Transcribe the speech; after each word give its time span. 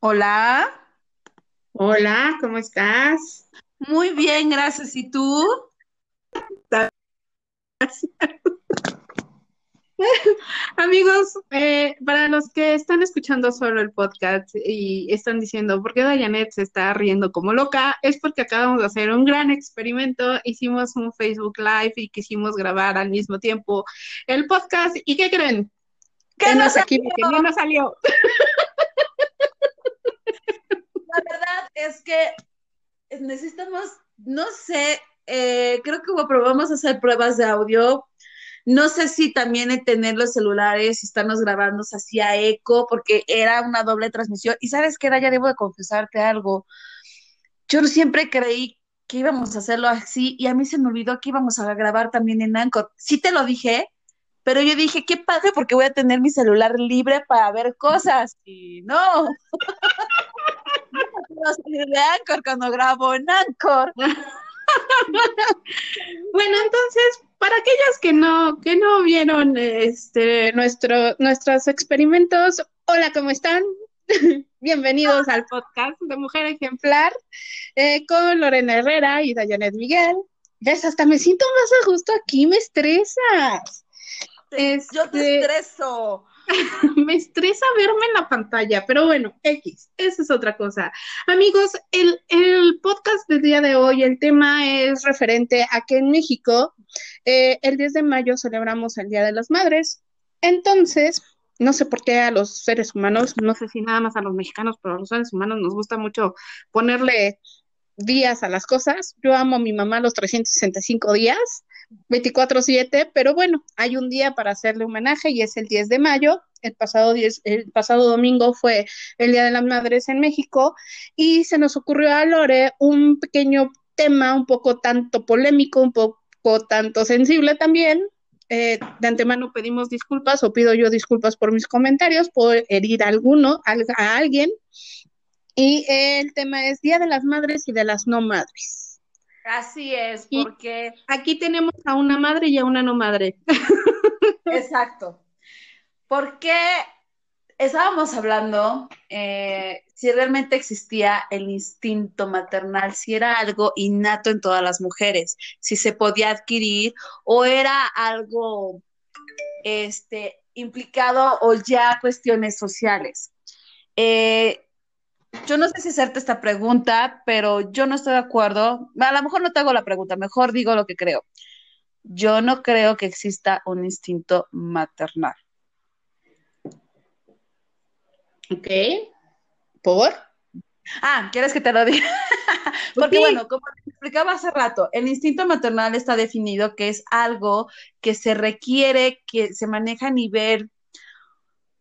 Hola. 0.00 0.68
Hola, 1.72 2.36
¿cómo 2.40 2.58
estás? 2.58 3.48
Muy 3.78 4.10
bien, 4.10 4.50
gracias. 4.50 4.96
¿Y 4.96 5.10
tú? 5.10 5.46
Amigos, 10.76 11.34
eh, 11.50 11.96
para 12.04 12.28
los 12.28 12.50
que 12.50 12.74
están 12.74 13.02
escuchando 13.02 13.50
solo 13.50 13.80
el 13.80 13.90
podcast 13.92 14.50
y 14.54 15.12
están 15.12 15.40
diciendo, 15.40 15.82
¿por 15.82 15.92
qué 15.94 16.02
Dayanet 16.02 16.52
se 16.52 16.62
está 16.62 16.94
riendo 16.94 17.32
como 17.32 17.52
loca? 17.52 17.96
Es 18.02 18.20
porque 18.20 18.42
acabamos 18.42 18.78
de 18.80 18.86
hacer 18.86 19.10
un 19.10 19.24
gran 19.24 19.50
experimento, 19.50 20.38
hicimos 20.44 20.94
un 20.96 21.12
Facebook 21.12 21.58
Live 21.58 21.94
y 21.96 22.10
quisimos 22.10 22.54
grabar 22.54 22.96
al 22.96 23.10
mismo 23.10 23.40
tiempo 23.40 23.84
el 24.26 24.46
podcast. 24.46 24.96
¿Y 25.04 25.16
qué 25.16 25.30
creen? 25.30 25.70
¿Qué 26.36 26.54
no 26.54 26.64
nos 26.64 26.76
aquí 26.76 26.98
porque 26.98 27.22
no 27.22 27.52
salió. 27.52 27.96
La 31.08 31.22
verdad 31.30 31.67
es 31.78 32.02
que 32.02 32.32
necesitamos, 33.20 33.84
no 34.18 34.44
sé, 34.46 35.00
eh, 35.26 35.80
creo 35.84 36.02
que 36.02 36.12
vamos 36.12 36.70
a 36.70 36.74
hacer 36.74 37.00
pruebas 37.00 37.36
de 37.36 37.44
audio. 37.44 38.04
No 38.66 38.88
sé 38.88 39.08
si 39.08 39.32
también 39.32 39.70
en 39.70 39.84
tener 39.84 40.16
los 40.16 40.32
celulares, 40.34 41.02
estarnos 41.02 41.40
grabando, 41.40 41.84
se 41.84 41.96
hacía 41.96 42.36
eco, 42.36 42.86
porque 42.88 43.24
era 43.26 43.62
una 43.62 43.82
doble 43.82 44.10
transmisión. 44.10 44.56
Y 44.60 44.68
sabes 44.68 44.98
qué, 44.98 45.08
ya 45.08 45.30
debo 45.30 45.46
de 45.48 45.54
confesarte 45.54 46.20
algo. 46.20 46.66
Yo 47.68 47.82
siempre 47.84 48.28
creí 48.30 48.78
que 49.06 49.18
íbamos 49.18 49.56
a 49.56 49.60
hacerlo 49.60 49.88
así 49.88 50.36
y 50.38 50.48
a 50.48 50.54
mí 50.54 50.66
se 50.66 50.78
me 50.78 50.88
olvidó 50.88 51.20
que 51.20 51.30
íbamos 51.30 51.58
a 51.58 51.74
grabar 51.74 52.10
también 52.10 52.42
en 52.42 52.56
Anchor. 52.56 52.92
Sí 52.96 53.20
te 53.20 53.32
lo 53.32 53.44
dije, 53.44 53.86
pero 54.42 54.60
yo 54.62 54.74
dije, 54.74 55.04
qué 55.06 55.16
padre 55.16 55.52
porque 55.54 55.74
voy 55.74 55.84
a 55.86 55.92
tener 55.92 56.20
mi 56.20 56.30
celular 56.30 56.74
libre 56.78 57.22
para 57.28 57.50
ver 57.52 57.76
cosas. 57.76 58.36
Y 58.44 58.82
no. 58.82 59.28
Salir 61.44 61.86
de 61.86 61.98
Anchor 61.98 62.42
cuando 62.42 62.70
grabo 62.70 63.14
en 63.14 63.28
Anchor. 63.28 63.92
bueno, 66.32 66.56
entonces, 66.64 67.20
para 67.38 67.56
aquellos 67.56 67.98
que 68.00 68.12
no, 68.12 68.60
que 68.60 68.76
no 68.76 69.02
vieron 69.02 69.56
este 69.56 70.52
nuestro, 70.52 71.14
nuestros 71.18 71.68
experimentos, 71.68 72.62
hola, 72.86 73.10
¿cómo 73.12 73.30
están? 73.30 73.62
Bienvenidos 74.60 75.28
al 75.28 75.44
podcast 75.46 76.00
de 76.00 76.16
Mujer 76.16 76.46
Ejemplar 76.46 77.12
eh, 77.76 78.04
con 78.06 78.40
Lorena 78.40 78.76
Herrera 78.76 79.22
y 79.22 79.34
Dayanet 79.34 79.74
Miguel. 79.74 80.16
¿Ves? 80.60 80.84
Hasta 80.84 81.06
me 81.06 81.18
siento 81.18 81.46
más 81.60 81.70
a 81.72 81.86
gusto 81.90 82.12
aquí, 82.12 82.46
me 82.46 82.56
estresas. 82.56 83.84
Este... 84.50 84.96
Yo 84.96 85.08
te 85.10 85.40
estreso. 85.40 86.24
me 86.96 87.14
estresa 87.14 87.66
verme 87.76 88.06
en 88.08 88.14
la 88.14 88.28
pantalla, 88.28 88.84
pero 88.86 89.06
bueno, 89.06 89.38
X, 89.42 89.90
esa 89.96 90.22
es 90.22 90.30
otra 90.30 90.56
cosa. 90.56 90.92
Amigos, 91.26 91.72
el, 91.92 92.20
el 92.28 92.80
podcast 92.82 93.28
del 93.28 93.42
día 93.42 93.60
de 93.60 93.76
hoy, 93.76 94.02
el 94.02 94.18
tema 94.18 94.66
es 94.66 95.02
referente 95.04 95.66
a 95.70 95.84
que 95.86 95.98
en 95.98 96.10
México 96.10 96.74
eh, 97.24 97.58
el 97.62 97.76
10 97.76 97.92
de 97.92 98.02
mayo 98.02 98.36
celebramos 98.36 98.98
el 98.98 99.08
Día 99.08 99.24
de 99.24 99.32
las 99.32 99.50
Madres. 99.50 100.02
Entonces, 100.40 101.22
no 101.58 101.72
sé 101.72 101.86
por 101.86 102.02
qué 102.02 102.20
a 102.20 102.30
los 102.30 102.64
seres 102.64 102.94
humanos, 102.94 103.34
no 103.42 103.54
sé 103.54 103.68
si 103.68 103.80
nada 103.80 104.00
más 104.00 104.16
a 104.16 104.22
los 104.22 104.34
mexicanos, 104.34 104.76
pero 104.82 104.94
a 104.94 104.98
los 104.98 105.08
seres 105.08 105.32
humanos 105.32 105.58
nos 105.60 105.74
gusta 105.74 105.98
mucho 105.98 106.34
ponerle 106.70 107.40
días 107.96 108.42
a 108.42 108.48
las 108.48 108.64
cosas. 108.64 109.16
Yo 109.22 109.34
amo 109.34 109.56
a 109.56 109.58
mi 109.58 109.72
mamá 109.72 110.00
los 110.00 110.14
365 110.14 111.12
días 111.12 111.64
24/7, 112.08 113.10
pero 113.12 113.34
bueno, 113.34 113.64
hay 113.76 113.96
un 113.96 114.08
día 114.08 114.32
para 114.32 114.52
hacerle 114.52 114.84
homenaje 114.84 115.30
y 115.30 115.42
es 115.42 115.56
el 115.56 115.66
10 115.66 115.88
de 115.88 115.98
mayo. 115.98 116.40
El 116.62 116.74
pasado, 116.74 117.12
10, 117.12 117.42
el 117.44 117.70
pasado 117.70 118.08
domingo 118.08 118.52
fue 118.52 118.86
el 119.18 119.32
Día 119.32 119.44
de 119.44 119.52
las 119.52 119.62
Madres 119.62 120.08
en 120.08 120.20
México 120.20 120.74
y 121.14 121.44
se 121.44 121.58
nos 121.58 121.76
ocurrió 121.76 122.14
a 122.14 122.24
Lore 122.24 122.72
un 122.78 123.20
pequeño 123.20 123.70
tema 123.94 124.34
un 124.34 124.46
poco 124.46 124.78
tanto 124.78 125.24
polémico, 125.24 125.80
un 125.80 125.92
poco 125.92 126.66
tanto 126.68 127.04
sensible 127.04 127.54
también. 127.54 128.02
Eh, 128.50 128.78
de 129.00 129.08
antemano 129.08 129.52
pedimos 129.52 129.90
disculpas 129.90 130.42
o 130.42 130.52
pido 130.54 130.72
yo 130.72 130.88
disculpas 130.88 131.36
por 131.36 131.52
mis 131.52 131.66
comentarios, 131.66 132.30
por 132.30 132.64
herir 132.68 133.02
a 133.02 133.08
alguno, 133.08 133.60
a, 133.66 133.76
a 133.98 134.16
alguien. 134.16 134.50
Y 135.54 135.84
el 135.88 136.32
tema 136.34 136.68
es 136.68 136.80
Día 136.80 136.98
de 136.98 137.06
las 137.06 137.24
Madres 137.24 137.66
y 137.66 137.72
de 137.72 137.84
las 137.84 138.06
No 138.06 138.20
Madres. 138.20 138.87
Así 139.48 139.94
es, 139.94 140.28
porque 140.30 140.92
y 140.94 141.00
aquí 141.08 141.38
tenemos 141.38 141.72
a 141.86 141.94
una 141.94 142.18
madre 142.18 142.48
y 142.48 142.58
a 142.58 142.66
una 142.66 142.82
no 142.82 142.94
madre. 142.94 143.36
Exacto. 144.44 145.18
Porque 146.06 146.52
estábamos 147.56 148.12
hablando 148.12 148.88
eh, 149.08 149.84
si 149.94 150.12
realmente 150.12 150.54
existía 150.54 151.24
el 151.30 151.48
instinto 151.48 152.28
maternal, 152.28 152.94
si 152.94 153.14
era 153.14 153.38
algo 153.38 153.72
innato 153.74 154.28
en 154.28 154.42
todas 154.42 154.62
las 154.62 154.82
mujeres, 154.82 155.36
si 155.60 155.76
se 155.76 155.94
podía 155.94 156.30
adquirir 156.30 156.92
o 157.24 157.46
era 157.46 157.86
algo 157.86 158.82
este, 159.64 160.40
implicado 160.52 161.38
o 161.40 161.54
ya 161.54 161.98
cuestiones 162.02 162.58
sociales. 162.58 163.32
Eh, 163.96 164.67
yo 165.46 165.56
no 165.58 165.68
sé 165.68 165.80
si 165.80 165.88
hacerte 165.88 166.18
esta 166.18 166.40
pregunta, 166.40 167.22
pero 167.26 167.70
yo 167.72 167.86
no 167.86 167.94
estoy 167.94 168.12
de 168.12 168.18
acuerdo. 168.18 168.90
A 168.98 169.12
lo 169.12 169.22
mejor 169.22 169.42
no 169.42 169.52
te 169.52 169.60
hago 169.60 169.72
la 169.72 169.84
pregunta, 169.84 170.16
mejor 170.16 170.52
digo 170.52 170.74
lo 170.74 170.86
que 170.86 170.96
creo. 170.96 171.24
Yo 172.02 172.40
no 172.40 172.62
creo 172.62 172.96
que 172.96 173.06
exista 173.06 173.62
un 173.66 173.84
instinto 173.84 174.46
maternal. 174.52 175.34
Ok. 178.50 178.68
¿Por? 179.82 180.12
Ah, 181.02 181.28
¿quieres 181.32 181.52
que 181.52 181.60
te 181.60 181.72
lo 181.72 181.84
diga? 181.84 182.06
Porque 182.94 183.18
bueno, 183.18 183.46
como 183.46 183.62
te 183.84 183.90
explicaba 183.90 184.32
hace 184.32 184.50
rato, 184.50 184.88
el 184.92 185.06
instinto 185.06 185.46
maternal 185.46 185.94
está 185.94 186.16
definido 186.16 186.74
que 186.74 186.88
es 186.88 187.04
algo 187.10 187.68
que 188.00 188.14
se 188.14 188.34
requiere, 188.34 189.22
que 189.26 189.52
se 189.52 189.66
maneja 189.66 190.08
a 190.08 190.10
nivel 190.10 190.70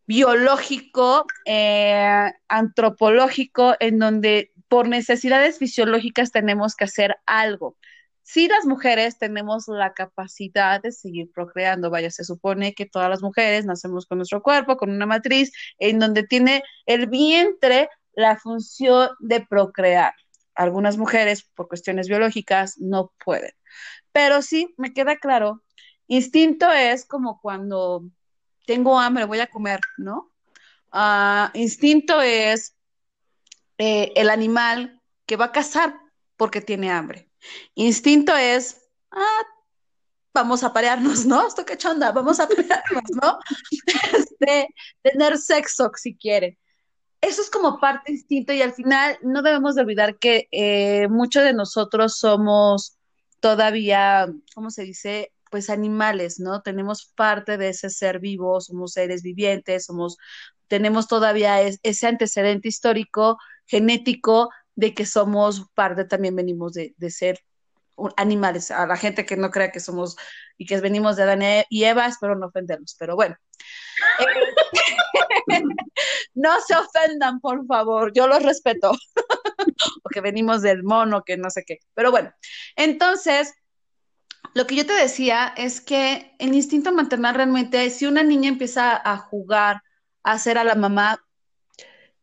biológico, 0.07 1.25
eh, 1.45 2.31
antropológico, 2.47 3.75
en 3.79 3.99
donde 3.99 4.51
por 4.69 4.87
necesidades 4.87 5.59
fisiológicas 5.59 6.31
tenemos 6.31 6.75
que 6.75 6.85
hacer 6.85 7.17
algo. 7.25 7.77
Si 8.23 8.47
las 8.47 8.65
mujeres 8.65 9.17
tenemos 9.17 9.67
la 9.67 9.93
capacidad 9.93 10.81
de 10.81 10.91
seguir 10.91 11.31
procreando, 11.31 11.89
vaya, 11.89 12.11
se 12.11 12.25
supone 12.25 12.73
que 12.73 12.85
todas 12.85 13.09
las 13.09 13.21
mujeres 13.21 13.65
nacemos 13.65 14.05
con 14.05 14.17
nuestro 14.17 14.41
cuerpo, 14.41 14.75
con 14.75 14.89
una 14.89 15.05
matriz, 15.05 15.51
en 15.79 15.99
donde 15.99 16.23
tiene 16.23 16.63
el 16.85 17.07
vientre 17.07 17.89
la 18.13 18.37
función 18.37 19.11
de 19.19 19.45
procrear. 19.45 20.13
Algunas 20.55 20.97
mujeres, 20.97 21.43
por 21.55 21.67
cuestiones 21.69 22.09
biológicas, 22.09 22.77
no 22.79 23.13
pueden. 23.23 23.51
Pero 24.11 24.41
sí, 24.41 24.73
me 24.77 24.93
queda 24.93 25.17
claro, 25.17 25.63
instinto 26.07 26.69
es 26.71 27.05
como 27.05 27.39
cuando 27.39 28.09
tengo 28.67 28.99
hambre, 28.99 29.23
voy 29.23 29.39
a 29.39 29.47
comer, 29.47 29.79
¿no? 29.97 30.31
Uh, 30.93 31.49
instinto 31.53 32.21
es 32.21 32.75
eh, 33.77 34.11
el 34.15 34.29
animal 34.29 35.01
que 35.25 35.37
va 35.37 35.45
a 35.45 35.51
cazar 35.51 35.95
porque 36.35 36.61
tiene 36.61 36.91
hambre. 36.91 37.31
Instinto 37.75 38.35
es, 38.35 38.83
ah, 39.11 39.43
vamos 40.33 40.63
a 40.63 40.73
parearnos, 40.73 41.25
¿no? 41.25 41.47
Esto 41.47 41.65
que 41.65 41.77
chonda, 41.77 42.11
vamos 42.11 42.39
a 42.39 42.47
parearnos, 42.47 43.09
¿no? 43.21 43.39
Este, 44.13 44.67
tener 45.01 45.37
sexo 45.37 45.89
si 45.95 46.15
quiere. 46.15 46.59
Eso 47.21 47.41
es 47.41 47.49
como 47.49 47.79
parte 47.79 48.11
instinto 48.11 48.53
y 48.53 48.61
al 48.61 48.73
final 48.73 49.17
no 49.23 49.41
debemos 49.41 49.75
de 49.75 49.81
olvidar 49.81 50.19
que 50.19 50.47
eh, 50.51 51.07
muchos 51.09 51.43
de 51.43 51.53
nosotros 51.53 52.17
somos 52.17 52.97
todavía, 53.39 54.27
¿cómo 54.53 54.69
se 54.69 54.83
dice? 54.83 55.31
Pues 55.51 55.69
animales, 55.69 56.39
¿no? 56.39 56.61
Tenemos 56.61 57.11
parte 57.15 57.57
de 57.57 57.69
ese 57.69 57.89
ser 57.89 58.19
vivo, 58.19 58.61
somos 58.61 58.93
seres 58.93 59.21
vivientes, 59.23 59.85
somos, 59.85 60.17
tenemos 60.67 61.07
todavía 61.07 61.61
ese 61.61 62.07
antecedente 62.07 62.67
histórico, 62.67 63.37
genético, 63.65 64.49
de 64.75 64.93
que 64.93 65.05
somos 65.05 65.65
parte, 65.73 66.05
también 66.05 66.35
venimos 66.35 66.73
de, 66.73 66.93
de, 66.97 67.09
ser 67.09 67.39
animales, 68.15 68.69
a 68.69 68.85
la 68.85 68.95
gente 68.95 69.25
que 69.25 69.35
no 69.35 69.49
crea 69.49 69.71
que 69.71 69.79
somos 69.79 70.15
y 70.57 70.67
que 70.67 70.79
venimos 70.79 71.15
de 71.15 71.23
Adán 71.23 71.41
y 71.69 71.83
Eva, 71.83 72.05
espero 72.05 72.35
no 72.35 72.47
ofenderlos, 72.47 72.95
pero 72.99 73.15
bueno. 73.15 73.35
no 76.35 76.61
se 76.61 76.75
ofendan, 76.75 77.39
por 77.39 77.65
favor, 77.65 78.13
yo 78.13 78.27
los 78.27 78.43
respeto, 78.43 78.91
porque 80.03 80.21
venimos 80.21 80.61
del 80.61 80.83
mono, 80.83 81.23
que 81.23 81.37
no 81.37 81.49
sé 81.49 81.63
qué, 81.65 81.79
pero 81.95 82.11
bueno, 82.11 82.31
entonces, 82.75 83.53
lo 84.53 84.67
que 84.67 84.75
yo 84.75 84.85
te 84.85 84.93
decía 84.93 85.53
es 85.57 85.81
que 85.81 86.35
el 86.39 86.53
instinto 86.55 86.91
maternal 86.93 87.35
realmente, 87.35 87.89
si 87.89 88.05
una 88.05 88.23
niña 88.23 88.49
empieza 88.49 88.95
a 89.03 89.17
jugar, 89.17 89.81
a 90.23 90.33
hacer 90.33 90.57
a 90.57 90.63
la 90.63 90.75
mamá, 90.75 91.19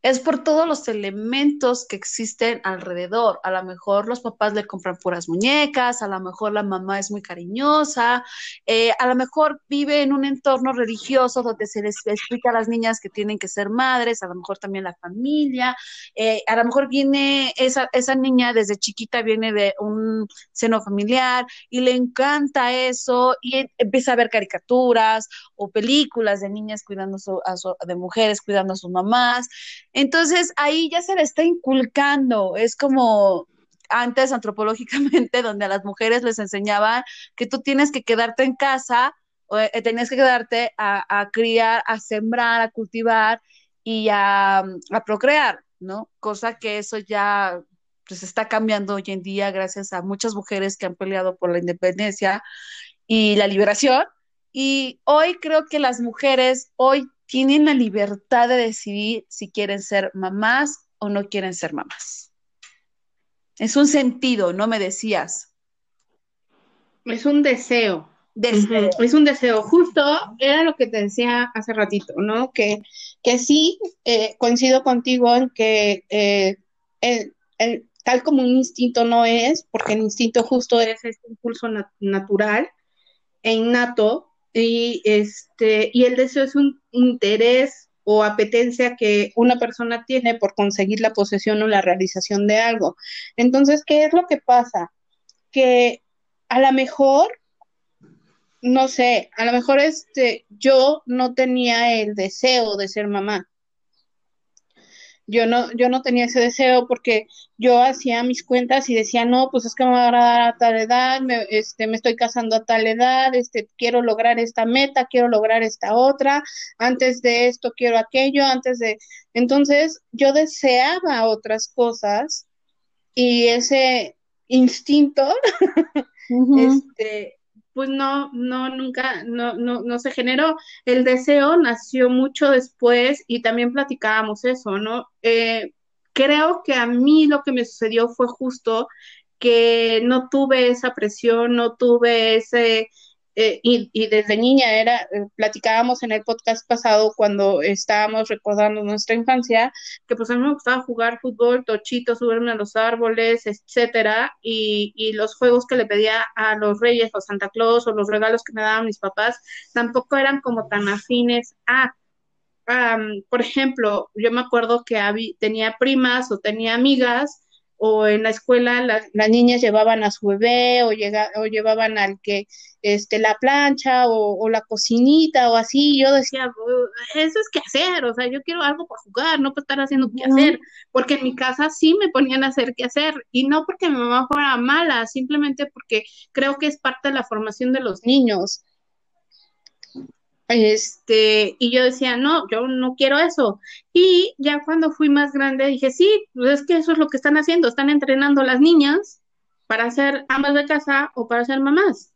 es 0.05 0.21
por 0.21 0.45
todos 0.45 0.69
los 0.69 0.87
elementos 0.87 1.87
que 1.89 1.97
existen 1.97 2.61
alrededor. 2.63 3.41
A 3.43 3.51
lo 3.51 3.65
mejor 3.65 4.07
los 4.07 4.21
papás 4.21 4.53
le 4.53 4.67
compran 4.67 4.99
puras 4.99 5.31
muñecas, 5.31 6.03
a 6.03 6.09
lo 6.09 6.21
mejor 6.21 6.53
la 6.53 6.63
mamá 6.63 6.99
es 6.99 7.11
muy 7.11 7.23
cariñosa, 7.23 8.23
eh, 8.67 8.93
a 8.99 9.07
lo 9.07 9.15
mejor 9.15 9.63
vive 9.67 10.03
en 10.03 10.13
un 10.13 10.27
entorno 10.27 10.75
religioso 10.75 11.43
donde 11.43 11.67
se 11.67 11.81
les 11.81 11.97
explica 12.05 12.51
a 12.51 12.53
las 12.53 12.69
niñas 12.69 13.01
que 13.01 13.09
tienen 13.09 13.39
que 13.39 13.49
ser 13.49 13.71
madres, 13.71 14.23
a 14.23 14.27
lo 14.27 14.35
mejor 14.35 14.59
también 14.59 14.85
la 14.85 14.95
familia, 15.01 15.75
eh, 16.15 16.43
a 16.49 16.57
lo 16.57 16.67
mejor 16.67 16.89
viene 16.89 17.55
esa, 17.57 17.89
esa 17.95 18.15
niña 18.15 18.53
desde 18.53 18.77
chiquita, 18.77 19.23
viene 19.23 19.55
de 19.55 19.73
un 19.81 20.29
seno 20.53 20.83
familiar 20.83 21.47
y 21.71 21.81
le 21.81 21.93
encanta 21.93 22.75
eso 22.75 23.37
y 23.41 23.65
empieza 23.79 24.13
a 24.13 24.17
ver 24.17 24.29
caricaturas 24.29 25.31
o 25.57 25.71
películas 25.71 26.43
de 26.43 26.51
niñas 26.51 26.83
cuidando 26.85 27.17
a 27.47 27.57
su, 27.57 27.75
de 27.87 27.97
mujeres 27.97 28.43
cuidando 28.43 28.75
a 28.75 28.77
sus 28.77 28.91
mamás 28.91 29.49
entonces 29.95 30.53
ahí 30.57 30.91
ya 30.91 31.01
se 31.03 31.15
le 31.15 31.23
está 31.23 31.43
inculcando, 31.43 32.57
es 32.57 32.77
como 32.77 33.47
antes 33.89 34.33
antropológicamente, 34.33 35.43
donde 35.43 35.65
a 35.65 35.69
las 35.69 35.85
mujeres 35.85 36.23
les 36.23 36.39
enseñaban 36.39 37.05
que 37.37 37.47
tú 37.47 37.61
tienes 37.63 37.93
que 37.93 38.03
quedarte 38.03 38.43
en 38.43 38.57
casa, 38.57 39.15
o, 39.47 39.59
eh, 39.59 39.71
tenías 39.83 40.11
que 40.11 40.17
quedarte 40.17 40.73
a, 40.77 41.29
criar, 41.33 41.83
a 41.87 42.01
sembrar, 42.01 42.61
a 42.61 42.71
cultivar 42.71 43.41
y 43.85 44.09
a, 44.11 44.59
a 44.59 45.05
procrear, 45.05 45.61
¿no? 45.79 46.11
Cosa 46.19 46.59
que 46.59 46.79
eso 46.79 46.99
ya 46.99 47.61
pues 48.07 48.23
está 48.23 48.49
cambiando 48.49 48.95
hoy 48.95 49.05
en 49.07 49.23
día 49.23 49.51
gracias 49.51 49.93
a 49.93 50.03
muchas 50.03 50.35
mujeres 50.35 50.77
que 50.77 50.87
han 50.87 50.95
peleado 50.95 51.37
por 51.37 51.51
la 51.51 51.59
independencia 51.59 52.43
y 53.07 53.37
la 53.37 53.47
liberación. 53.47 54.05
Y 54.53 55.01
hoy 55.05 55.35
creo 55.41 55.67
que 55.67 55.79
las 55.79 56.01
mujeres 56.01 56.71
hoy 56.77 57.09
tienen 57.27 57.65
la 57.65 57.75
libertad 57.75 58.49
de 58.49 58.57
decidir 58.57 59.25
si 59.29 59.51
quieren 59.51 59.83
ser 59.83 60.11
mamás 60.15 60.89
o 60.99 61.09
no 61.09 61.29
quieren 61.29 61.55
ser 61.55 61.73
mamás. 61.73 62.33
Es 63.59 63.77
un 63.77 63.87
sentido, 63.87 64.53
no 64.53 64.67
me 64.67 64.79
decías. 64.79 65.53
Es 67.05 67.25
un 67.27 67.43
deseo. 67.43 68.09
Es 68.99 69.15
un 69.15 69.25
deseo. 69.25 69.63
Justo 69.63 70.03
era 70.39 70.65
lo 70.65 70.75
que 70.75 70.89
te 70.89 71.03
decía 71.03 71.53
hace 71.55 71.73
ratito, 71.73 72.15
¿no? 72.17 72.51
Que, 72.53 72.83
que 73.23 73.39
sí, 73.39 73.79
eh, 74.05 74.35
coincido 74.39 74.83
contigo 74.83 75.35
en 75.37 75.51
que 75.51 76.05
eh, 76.09 76.57
tal 78.05 78.23
como 78.23 78.43
un 78.43 78.49
instinto 78.49 79.05
no 79.05 79.25
es, 79.25 79.67
porque 79.71 79.93
el 79.93 80.01
instinto 80.01 80.43
justo 80.43 80.81
es 80.81 81.05
este 81.05 81.29
impulso 81.29 81.69
natural 82.01 82.69
e 83.43 83.53
innato, 83.53 84.34
y, 84.63 85.03
este, 85.05 85.91
y 85.93 86.05
el 86.05 86.17
deseo 86.17 86.45
es 86.45 86.55
un 86.55 86.81
interés 86.93 87.91
o 88.05 88.23
apetencia 88.23 88.97
que 88.97 89.33
una 89.35 89.59
persona 89.59 90.05
tiene 90.07 90.37
por 90.37 90.55
conseguir 90.55 91.01
la 91.01 91.13
posesión 91.13 91.63
o 91.63 91.67
la 91.67 91.81
realización 91.81 92.47
de 92.47 92.59
algo. 92.59 92.97
Entonces, 93.37 93.83
¿qué 93.85 94.05
es 94.05 94.13
lo 94.13 94.27
que 94.29 94.39
pasa? 94.39 94.93
Que 95.51 96.03
a 96.49 96.61
lo 96.61 96.73
mejor, 96.73 97.29
no 98.63 98.89
sé, 98.89 99.31
a 99.37 99.45
lo 99.45 99.53
mejor 99.53 99.81
este, 99.81 100.47
yo 100.51 101.03
no 101.07 101.35
tenía 101.35 102.01
el 102.01 102.15
deseo 102.15 102.77
de 102.77 102.89
ser 102.89 103.09
mamá, 103.09 103.49
yo 105.27 105.47
no, 105.47 105.73
yo 105.73 105.89
no 105.89 106.03
tenía 106.03 106.27
ese 106.27 106.41
deseo 106.41 106.87
porque 106.87 107.27
yo 107.57 107.83
hacía 107.83 108.23
mis 108.23 108.45
cuentas 108.45 108.89
y 108.91 108.95
decía, 108.95 109.25
no, 109.25 109.49
pues 109.51 109.65
es 109.65 109.75
que 109.75 109.85
me 109.85 109.91
va 109.91 110.05
a 110.05 110.07
agradar 110.07 110.43
a 110.43 110.57
tal 110.59 110.77
edad, 110.77 111.21
me, 111.21 111.47
este, 111.51 111.87
me 111.87 111.97
estoy 111.97 112.17
casando 112.17 112.57
a 112.57 112.65
tal 112.65 112.87
edad, 112.87 113.35
este, 113.35 113.69
quiero 113.79 114.03
lograr 114.03 114.39
esta 114.39 114.67
meta, 114.67 115.07
quiero 115.11 115.29
lograr 115.29 115.63
esta 115.63 115.95
otra, 115.95 116.43
antes 116.79 117.23
de 117.23 117.49
esto 117.49 117.73
quiero 117.77 117.99
aquello, 117.99 118.45
antes 118.45 118.79
de... 118.79 118.99
Entonces 119.33 120.01
yo 120.13 120.33
deseaba 120.33 121.27
otras 121.27 121.69
cosas 121.69 122.47
y 123.15 123.49
ese 123.49 124.17
instinto, 124.49 125.27
este, 126.59 127.39
pues 127.75 127.89
no, 127.91 128.31
no, 128.33 128.71
nunca, 128.75 129.25
no, 129.25 129.55
no, 129.55 129.83
no 129.83 129.99
se 129.99 130.13
generó. 130.13 130.57
El 130.85 131.05
deseo 131.05 131.57
nació 131.57 132.09
mucho 132.09 132.51
después 132.51 133.25
y 133.27 133.43
también 133.43 133.73
platicábamos 133.73 134.45
eso, 134.45 134.79
¿no? 134.79 135.09
Eh, 135.23 135.73
creo 136.13 136.63
que 136.65 136.75
a 136.75 136.87
mí 136.87 137.27
lo 137.27 137.43
que 137.43 137.53
me 137.53 137.65
sucedió 137.65 138.09
fue 138.09 138.29
justo 138.29 138.89
que 139.39 140.01
no 140.05 140.29
tuve 140.31 140.69
esa 140.69 140.95
presión, 140.95 141.57
no 141.57 141.77
tuve 141.77 142.37
ese, 142.37 142.89
eh, 143.37 143.61
y, 143.63 143.91
y, 143.93 144.07
desde 144.07 144.37
niña 144.37 144.73
era, 144.75 145.03
eh, 145.03 145.27
platicábamos 145.37 146.03
en 146.03 146.13
el 146.13 146.23
podcast 146.23 146.67
pasado 146.69 147.13
cuando 147.17 147.63
estábamos 147.63 148.29
recordando 148.29 148.83
nuestra 148.83 149.17
infancia, 149.17 149.73
que 150.07 150.15
pues 150.17 150.31
a 150.31 150.35
mí 150.37 150.41
me 150.41 150.53
gustaba 150.55 150.83
jugar 150.83 151.19
fútbol, 151.21 151.65
tochito, 151.65 152.15
subirme 152.15 152.53
a 152.53 152.55
los 152.55 152.77
árboles, 152.77 153.47
etcétera, 153.47 154.33
y, 154.41 154.93
y 154.97 155.13
los 155.15 155.37
juegos 155.37 155.67
que 155.67 155.77
le 155.77 155.87
pedía 155.87 156.25
a 156.37 156.57
los 156.57 156.81
reyes 156.81 157.11
o 157.13 157.21
Santa 157.21 157.49
Claus 157.49 157.87
o 157.87 157.93
los 157.93 158.09
regalos 158.09 158.43
que 158.45 158.53
me 158.53 158.63
daban 158.63 158.87
mis 158.87 158.99
papás 158.99 159.39
tampoco 159.73 160.17
eran 160.17 160.41
como 160.41 160.69
tan 160.69 160.89
afines 160.89 161.55
a, 161.67 161.95
por 163.29 163.41
ejemplo, 163.41 164.11
yo 164.15 164.31
me 164.31 164.41
acuerdo 164.41 164.85
que 164.85 164.99
tenía 165.39 165.77
primas 165.79 166.33
o 166.33 166.39
tenía 166.39 166.75
amigas 166.75 167.44
o 167.77 168.07
en 168.07 168.23
la 168.23 168.31
escuela 168.31 168.83
las 168.83 169.29
niñas 169.29 169.61
llevaban 169.61 170.05
a 170.05 170.11
su 170.11 170.27
bebé 170.27 170.83
o, 170.85 170.93
llega, 170.93 171.31
o 171.37 171.47
llevaban 171.47 171.99
al 171.99 172.19
que 172.23 172.47
este 172.83 173.19
la 173.19 173.37
plancha 173.41 174.05
o, 174.09 174.49
la 174.49 174.61
cocinita 174.61 175.51
o 175.51 175.57
así, 175.57 176.01
yo 176.01 176.13
decía, 176.13 176.53
eso 177.15 177.39
es 177.41 177.49
que 177.51 177.61
hacer, 177.61 178.05
o 178.05 178.13
sea, 178.15 178.27
yo 178.27 178.43
quiero 178.43 178.63
algo 178.63 178.87
para 178.87 179.01
jugar, 179.03 179.41
no 179.41 179.55
para 179.55 179.63
estar 179.63 179.81
haciendo 179.81 180.11
qué 180.15 180.25
hacer, 180.25 180.61
porque 180.93 181.15
en 181.15 181.25
mi 181.25 181.35
casa 181.35 181.71
sí 181.71 181.95
me 181.99 182.11
ponían 182.11 182.45
a 182.45 182.49
hacer 182.49 182.75
qué 182.77 182.85
hacer 182.85 183.15
y 183.33 183.49
no 183.49 183.65
porque 183.65 183.89
mi 183.89 183.97
mamá 183.97 184.27
fuera 184.29 184.57
mala, 184.59 185.07
simplemente 185.07 185.67
porque 185.73 186.05
creo 186.33 186.57
que 186.59 186.67
es 186.67 186.79
parte 186.79 187.09
de 187.09 187.15
la 187.15 187.25
formación 187.25 187.73
de 187.73 187.81
los 187.81 188.05
niños. 188.05 188.63
Este, 190.49 191.57
y 191.59 191.75
yo 191.75 191.83
decía, 191.85 192.17
no, 192.17 192.47
yo 192.51 192.67
no 192.69 192.95
quiero 192.97 193.19
eso. 193.19 193.61
Y 193.93 194.35
ya 194.39 194.63
cuando 194.65 194.93
fui 194.93 195.09
más 195.09 195.33
grande 195.33 195.67
dije, 195.67 195.91
sí, 195.91 196.27
pues 196.35 196.61
es 196.61 196.67
que 196.67 196.77
eso 196.77 196.93
es 196.93 196.99
lo 196.99 197.09
que 197.09 197.17
están 197.17 197.37
haciendo, 197.37 197.69
están 197.69 197.91
entrenando 197.91 198.43
a 198.43 198.45
las 198.45 198.61
niñas 198.61 199.23
para 199.67 199.91
ser 199.91 200.27
amas 200.29 200.55
de 200.55 200.67
casa 200.67 201.11
o 201.15 201.29
para 201.29 201.45
ser 201.45 201.61
mamás. 201.61 202.15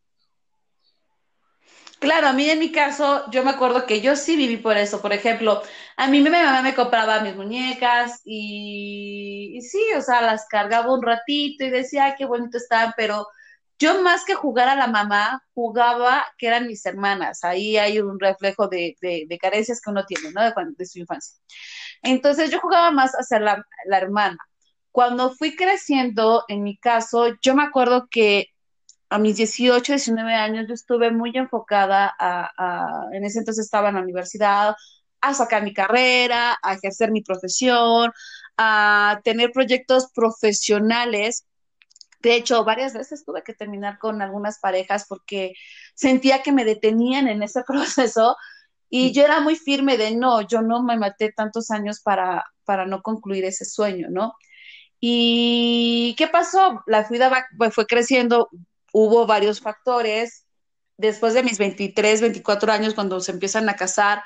Claro, 1.99 2.27
a 2.27 2.33
mí 2.33 2.49
en 2.49 2.59
mi 2.59 2.71
caso, 2.71 3.29
yo 3.29 3.43
me 3.43 3.49
acuerdo 3.49 3.85
que 3.85 3.99
yo 3.99 4.15
sí 4.15 4.37
viví 4.37 4.55
por 4.55 4.77
eso. 4.77 5.01
Por 5.01 5.11
ejemplo, 5.11 5.61
a 5.97 6.07
mí 6.07 6.21
mi 6.21 6.29
mamá 6.29 6.61
me 6.61 6.73
compraba 6.73 7.19
mis 7.19 7.35
muñecas 7.35 8.21
y, 8.23 9.59
sí, 9.61 9.81
o 9.97 10.01
sea, 10.01 10.21
las 10.21 10.45
cargaba 10.47 10.93
un 10.93 11.03
ratito 11.03 11.65
y 11.65 11.69
decía, 11.69 12.15
qué 12.17 12.25
bonito 12.25 12.57
están, 12.57 12.93
pero 12.95 13.27
yo 13.79 14.01
más 14.03 14.25
que 14.25 14.35
jugar 14.35 14.67
a 14.67 14.75
la 14.75 14.87
mamá, 14.87 15.41
jugaba 15.53 16.25
que 16.37 16.47
eran 16.47 16.67
mis 16.67 16.85
hermanas. 16.85 17.43
Ahí 17.43 17.77
hay 17.77 17.99
un 17.99 18.19
reflejo 18.19 18.67
de, 18.67 18.95
carencias 19.41 19.81
que 19.81 19.89
uno 19.89 20.05
tiene, 20.05 20.31
¿no? 20.31 20.41
De, 20.77 20.85
su 20.85 20.99
infancia. 20.99 21.39
Entonces 22.03 22.51
yo 22.51 22.59
jugaba 22.59 22.91
más 22.91 23.13
hacia 23.13 23.39
la, 23.39 23.65
hermana. 23.91 24.37
Cuando 24.91 25.33
fui 25.33 25.55
creciendo, 25.55 26.43
en 26.49 26.63
mi 26.63 26.77
caso, 26.77 27.27
yo 27.41 27.55
me 27.55 27.63
acuerdo 27.63 28.07
que 28.11 28.47
a 29.09 29.17
mis 29.17 29.37
18, 29.37 29.93
19 29.93 30.33
años, 30.33 30.65
yo 30.67 30.73
estuve 30.73 31.11
muy 31.11 31.31
enfocada 31.35 32.13
a, 32.19 33.07
en 33.13 33.23
ese 33.23 33.39
entonces 33.39 33.65
estaba 33.65 33.89
en 33.89 33.95
la 33.95 34.01
universidad, 34.01 34.75
a 35.21 35.33
sacar 35.33 35.63
mi 35.63 35.73
carrera, 35.73 36.57
a 36.61 36.73
ejercer 36.73 37.11
mi 37.11 37.21
profesión, 37.21 38.11
a 38.57 39.21
tener 39.23 39.51
proyectos 39.51 40.11
profesionales 40.13 41.45
de 42.21 42.35
hecho, 42.35 42.63
varias 42.63 42.93
veces 42.93 43.23
tuve 43.23 43.43
que 43.43 43.53
terminar 43.53 43.97
con 43.97 44.21
algunas 44.21 44.59
parejas 44.59 45.05
porque 45.07 45.53
sentía 45.95 46.41
que 46.43 46.51
me 46.51 46.65
detenían 46.65 47.27
en 47.27 47.43
ese 47.43 47.63
proceso 47.67 48.35
y 48.89 49.11
yo 49.11 49.23
era 49.23 49.39
muy 49.39 49.55
firme 49.55 49.97
de 49.97 50.15
no, 50.15 50.41
yo 50.41 50.61
no 50.61 50.83
me 50.83 50.97
maté 50.97 51.31
tantos 51.31 51.69
años 51.71 52.01
para, 52.01 52.43
para 52.65 52.85
no 52.85 53.01
concluir 53.01 53.45
ese 53.45 53.65
sueño, 53.65 54.07
¿no? 54.09 54.33
¿Y 54.99 56.15
qué 56.17 56.27
pasó? 56.27 56.83
La 56.87 57.07
vida 57.07 57.47
fue 57.71 57.85
creciendo, 57.85 58.49
hubo 58.91 59.25
varios 59.27 59.61
factores. 59.61 60.45
Después 60.97 61.33
de 61.33 61.43
mis 61.43 61.57
23, 61.57 62.19
24 62.19 62.71
años, 62.73 62.93
cuando 62.93 63.21
se 63.21 63.31
empiezan 63.31 63.69
a 63.69 63.75
casar, 63.75 64.23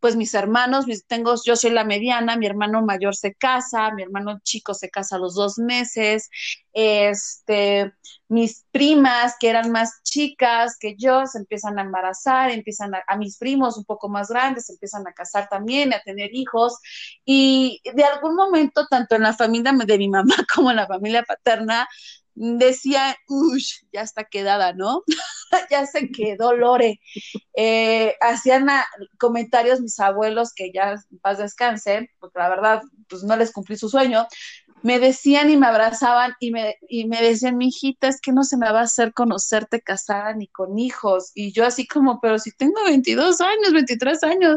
pues 0.00 0.16
mis 0.16 0.34
hermanos, 0.34 0.86
mis, 0.86 1.06
tengo, 1.06 1.34
yo 1.44 1.56
soy 1.56 1.70
la 1.70 1.84
mediana, 1.84 2.36
mi 2.36 2.46
hermano 2.46 2.82
mayor 2.82 3.14
se 3.14 3.34
casa, 3.34 3.92
mi 3.92 4.02
hermano 4.02 4.40
chico 4.42 4.74
se 4.74 4.90
casa 4.90 5.16
a 5.16 5.18
los 5.18 5.34
dos 5.34 5.58
meses, 5.58 6.30
este, 6.72 7.92
mis 8.28 8.64
primas 8.70 9.34
que 9.38 9.48
eran 9.48 9.70
más 9.70 10.02
chicas 10.02 10.76
que 10.78 10.94
yo 10.96 11.26
se 11.26 11.38
empiezan 11.38 11.78
a 11.78 11.82
embarazar, 11.82 12.50
empiezan 12.50 12.94
a, 12.94 13.02
a 13.06 13.16
mis 13.16 13.36
primos 13.38 13.76
un 13.76 13.84
poco 13.84 14.08
más 14.08 14.28
grandes 14.28 14.66
se 14.66 14.72
empiezan 14.72 15.06
a 15.06 15.12
casar 15.12 15.48
también, 15.48 15.92
a 15.92 16.00
tener 16.00 16.30
hijos 16.34 16.78
y 17.24 17.80
de 17.94 18.04
algún 18.04 18.34
momento 18.36 18.86
tanto 18.88 19.16
en 19.16 19.22
la 19.22 19.34
familia 19.34 19.72
de 19.72 19.98
mi 19.98 20.08
mamá 20.08 20.34
como 20.54 20.70
en 20.70 20.76
la 20.76 20.86
familia 20.86 21.22
paterna 21.24 21.88
decía, 22.34 23.16
uy, 23.28 23.64
ya 23.92 24.02
está 24.02 24.24
quedada, 24.24 24.72
¿no? 24.72 25.02
ya 25.70 25.86
se 25.86 26.10
quedó 26.10 26.54
Lore. 26.54 27.00
Eh, 27.54 28.14
hacían 28.20 28.68
comentarios 29.18 29.80
mis 29.80 29.98
abuelos 30.00 30.52
que 30.54 30.72
ya 30.72 30.96
paz 31.22 31.38
descansen, 31.38 32.08
porque 32.18 32.38
la 32.38 32.48
verdad, 32.48 32.82
pues 33.08 33.22
no 33.22 33.36
les 33.36 33.52
cumplí 33.52 33.76
su 33.76 33.88
sueño. 33.88 34.26
Me 34.82 34.98
decían 34.98 35.50
y 35.50 35.58
me 35.58 35.66
abrazaban 35.66 36.32
y 36.40 36.52
me, 36.52 36.76
y 36.88 37.06
me 37.06 37.20
decían, 37.20 37.58
mi 37.58 37.68
hijita, 37.68 38.08
es 38.08 38.20
que 38.20 38.32
no 38.32 38.44
se 38.44 38.56
me 38.56 38.70
va 38.70 38.80
a 38.80 38.84
hacer 38.84 39.12
conocerte 39.12 39.82
casada 39.82 40.32
ni 40.32 40.46
con 40.46 40.78
hijos. 40.78 41.32
Y 41.34 41.52
yo 41.52 41.66
así 41.66 41.86
como, 41.86 42.18
pero 42.20 42.38
si 42.38 42.52
tengo 42.52 42.82
22 42.84 43.40
años, 43.42 43.72
23 43.72 44.22
años. 44.24 44.56